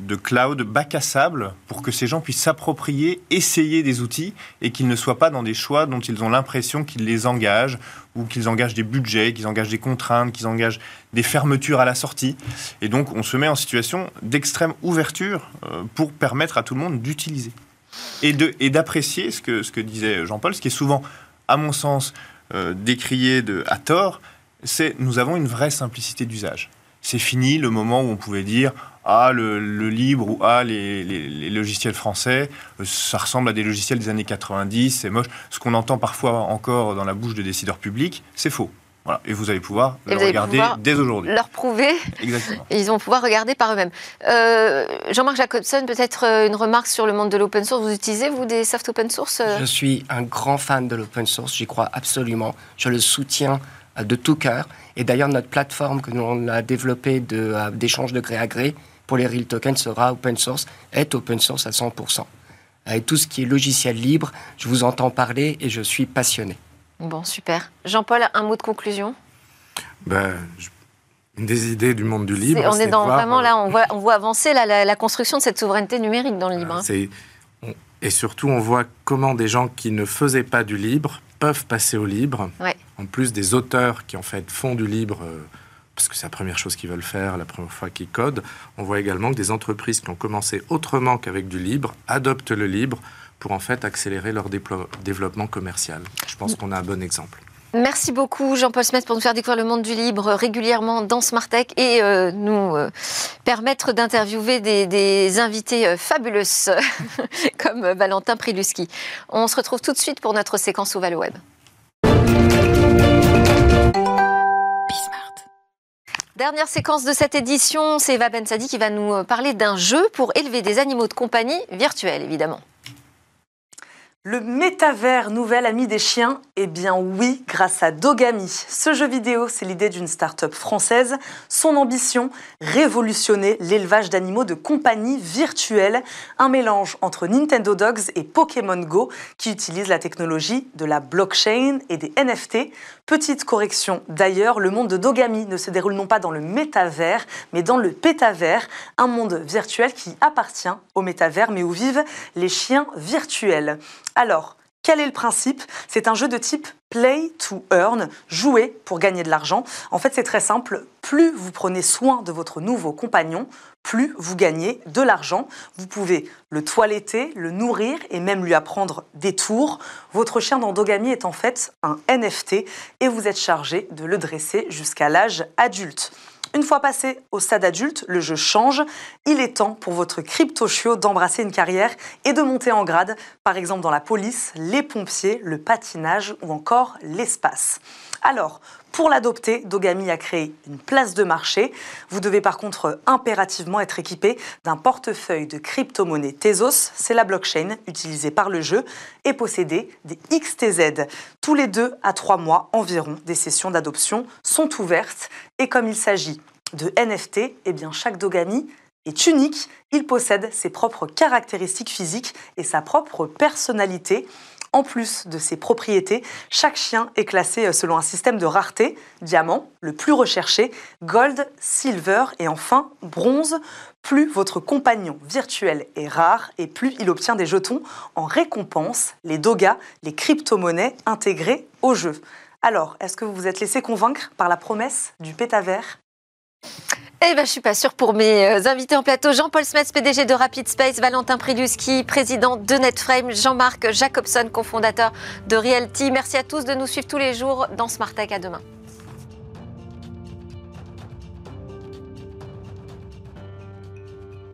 [0.00, 4.70] de cloud bac à sable pour que ces gens puissent s'approprier, essayer des outils et
[4.70, 7.78] qu'ils ne soient pas dans des choix dont ils ont l'impression qu'ils les engagent
[8.16, 10.80] ou qu'ils engagent des budgets, qu'ils engagent des contraintes, qu'ils engagent
[11.12, 12.36] des fermetures à la sortie.
[12.82, 16.80] Et donc on se met en situation d'extrême ouverture euh, pour permettre à tout le
[16.80, 17.52] monde d'utiliser
[18.22, 21.02] et d'apprécier ce que, ce que disait Jean-Paul, ce qui est souvent,
[21.46, 22.12] à mon sens,
[22.74, 24.20] décrié de, à tort,
[24.64, 26.70] c'est nous avons une vraie simplicité d'usage.
[27.02, 28.72] C'est fini le moment où on pouvait dire
[29.04, 32.48] ah, le, libre ou ah, les, logiciels français,
[32.84, 35.26] ça ressemble à des logiciels des années 90, c'est moche.
[35.50, 38.70] Ce qu'on entend parfois encore dans la bouche de décideurs publics, c'est faux.
[39.04, 39.20] Voilà.
[39.26, 41.30] Et vous allez pouvoir le regarder dès aujourd'hui.
[41.30, 41.90] Leur prouver.
[42.22, 42.64] Exactement.
[42.70, 43.90] Et ils vont pouvoir regarder par eux-mêmes.
[44.26, 47.82] Euh, Jean-Marc Jacobson, peut-être euh, une remarque sur le monde de l'open source.
[47.82, 51.26] Vous utilisez, vous, des soft open source euh Je suis un grand fan de l'open
[51.26, 51.54] source.
[51.54, 52.54] J'y crois absolument.
[52.78, 53.60] Je le soutiens
[54.02, 54.68] de tout cœur.
[54.96, 58.74] Et d'ailleurs, notre plateforme que nous a développée d'échange de, gré à gré
[59.06, 62.24] pour les real tokens sera open source, est open source à 100%.
[62.92, 66.56] Et tout ce qui est logiciel libre, je vous entends parler et je suis passionné.
[67.00, 67.72] Bon, super.
[67.84, 69.14] Jean-Paul, un mot de conclusion?
[70.06, 70.34] Ben,
[71.38, 72.62] Une des idées du monde du libre.
[72.66, 75.98] on est dans vraiment là, on voit, on voit avancer la, construction de cette souveraineté
[75.98, 76.74] numérique dans le libre.
[76.74, 77.70] Hein.
[78.02, 81.96] Et surtout, on voit comment des gens qui ne faisaient pas du libre peuvent passer
[81.96, 82.50] au libre.
[82.98, 85.20] En plus des auteurs qui en fait font du libre.
[85.22, 85.42] Euh,
[85.94, 88.42] parce que c'est la première chose qu'ils veulent faire, la première fois qu'ils codent.
[88.78, 92.66] On voit également que des entreprises qui ont commencé autrement qu'avec du libre adoptent le
[92.66, 92.98] libre
[93.38, 94.46] pour en fait accélérer leur
[95.04, 96.02] développement commercial.
[96.26, 97.40] Je pense qu'on a un bon exemple.
[97.74, 101.48] Merci beaucoup Jean-Paul Smith pour nous faire découvrir le monde du libre régulièrement dans Smart
[101.48, 102.88] Tech et euh, nous euh,
[103.42, 106.44] permettre d'interviewer des, invités euh, fabuleux
[107.58, 108.88] comme Valentin Priluski.
[109.28, 111.34] On se retrouve tout de suite pour notre séquence Oval Web.
[116.36, 120.32] Dernière séquence de cette édition, c'est Eva Bensadi qui va nous parler d'un jeu pour
[120.34, 122.58] élever des animaux de compagnie virtuels, évidemment.
[124.26, 126.40] Le métavers nouvel ami des chiens?
[126.56, 128.48] Eh bien oui, grâce à Dogami.
[128.48, 131.16] Ce jeu vidéo, c'est l'idée d'une start-up française.
[131.50, 132.30] Son ambition,
[132.62, 136.02] révolutionner l'élevage d'animaux de compagnie virtuelle.
[136.38, 141.80] Un mélange entre Nintendo Dogs et Pokémon Go qui utilise la technologie de la blockchain
[141.90, 142.70] et des NFT.
[143.04, 147.26] Petite correction d'ailleurs, le monde de Dogami ne se déroule non pas dans le métavers,
[147.52, 148.66] mais dans le pétavers,
[148.96, 152.04] un monde virtuel qui appartient au métavers mais où vivent
[152.36, 153.78] les chiens virtuels.
[154.14, 155.62] Alors, quel est le principe?
[155.88, 159.64] C'est un jeu de type play to earn, jouer pour gagner de l'argent.
[159.90, 160.84] En fait, c'est très simple.
[161.00, 163.48] Plus vous prenez soin de votre nouveau compagnon,
[163.82, 165.48] plus vous gagnez de l'argent.
[165.78, 169.78] Vous pouvez le toiletter, le nourrir et même lui apprendre des tours.
[170.12, 172.66] Votre chien d'endogamy est en fait un NFT
[173.00, 176.12] et vous êtes chargé de le dresser jusqu'à l'âge adulte.
[176.54, 178.80] Une fois passé au stade adulte, le jeu change.
[179.26, 181.90] Il est temps pour votre crypto-chiot d'embrasser une carrière
[182.24, 186.52] et de monter en grade, par exemple dans la police, les pompiers, le patinage ou
[186.52, 187.80] encore l'espace.
[188.22, 188.60] Alors,
[188.94, 191.72] pour l'adopter, Dogami a créé une place de marché.
[192.10, 197.76] Vous devez par contre impérativement être équipé d'un portefeuille de crypto-monnaie Tezos, c'est la blockchain
[197.88, 198.84] utilisée par le jeu,
[199.24, 201.08] et posséder des XTZ.
[201.40, 205.28] Tous les deux à trois mois environ, des sessions d'adoption sont ouvertes.
[205.58, 206.40] Et comme il s'agit
[206.74, 208.68] de NFT, eh bien chaque Dogami
[209.06, 209.68] est unique.
[209.90, 214.28] Il possède ses propres caractéristiques physiques et sa propre personnalité.
[214.74, 218.98] En plus de ses propriétés, chaque chien est classé euh, selon un système de rareté,
[219.22, 220.72] diamant, le plus recherché,
[221.04, 223.60] gold, silver et enfin bronze.
[224.02, 227.84] Plus votre compagnon virtuel est rare et plus il obtient des jetons
[228.16, 232.20] en récompense, les dogas, les crypto-monnaies intégrées au jeu.
[232.60, 236.00] Alors, est-ce que vous vous êtes laissé convaincre par la promesse du pétavers?
[237.26, 239.32] Eh ben, je suis pas sûre pour mes euh, invités en plateau.
[239.32, 245.10] Jean-Paul Smets, PDG de Rapid Space, Valentin Priluski, président de Netframe, Jean-Marc Jacobson, cofondateur
[245.48, 246.10] de Realty.
[246.10, 248.12] Merci à tous de nous suivre tous les jours dans Smart.
[248.18, 248.60] À demain.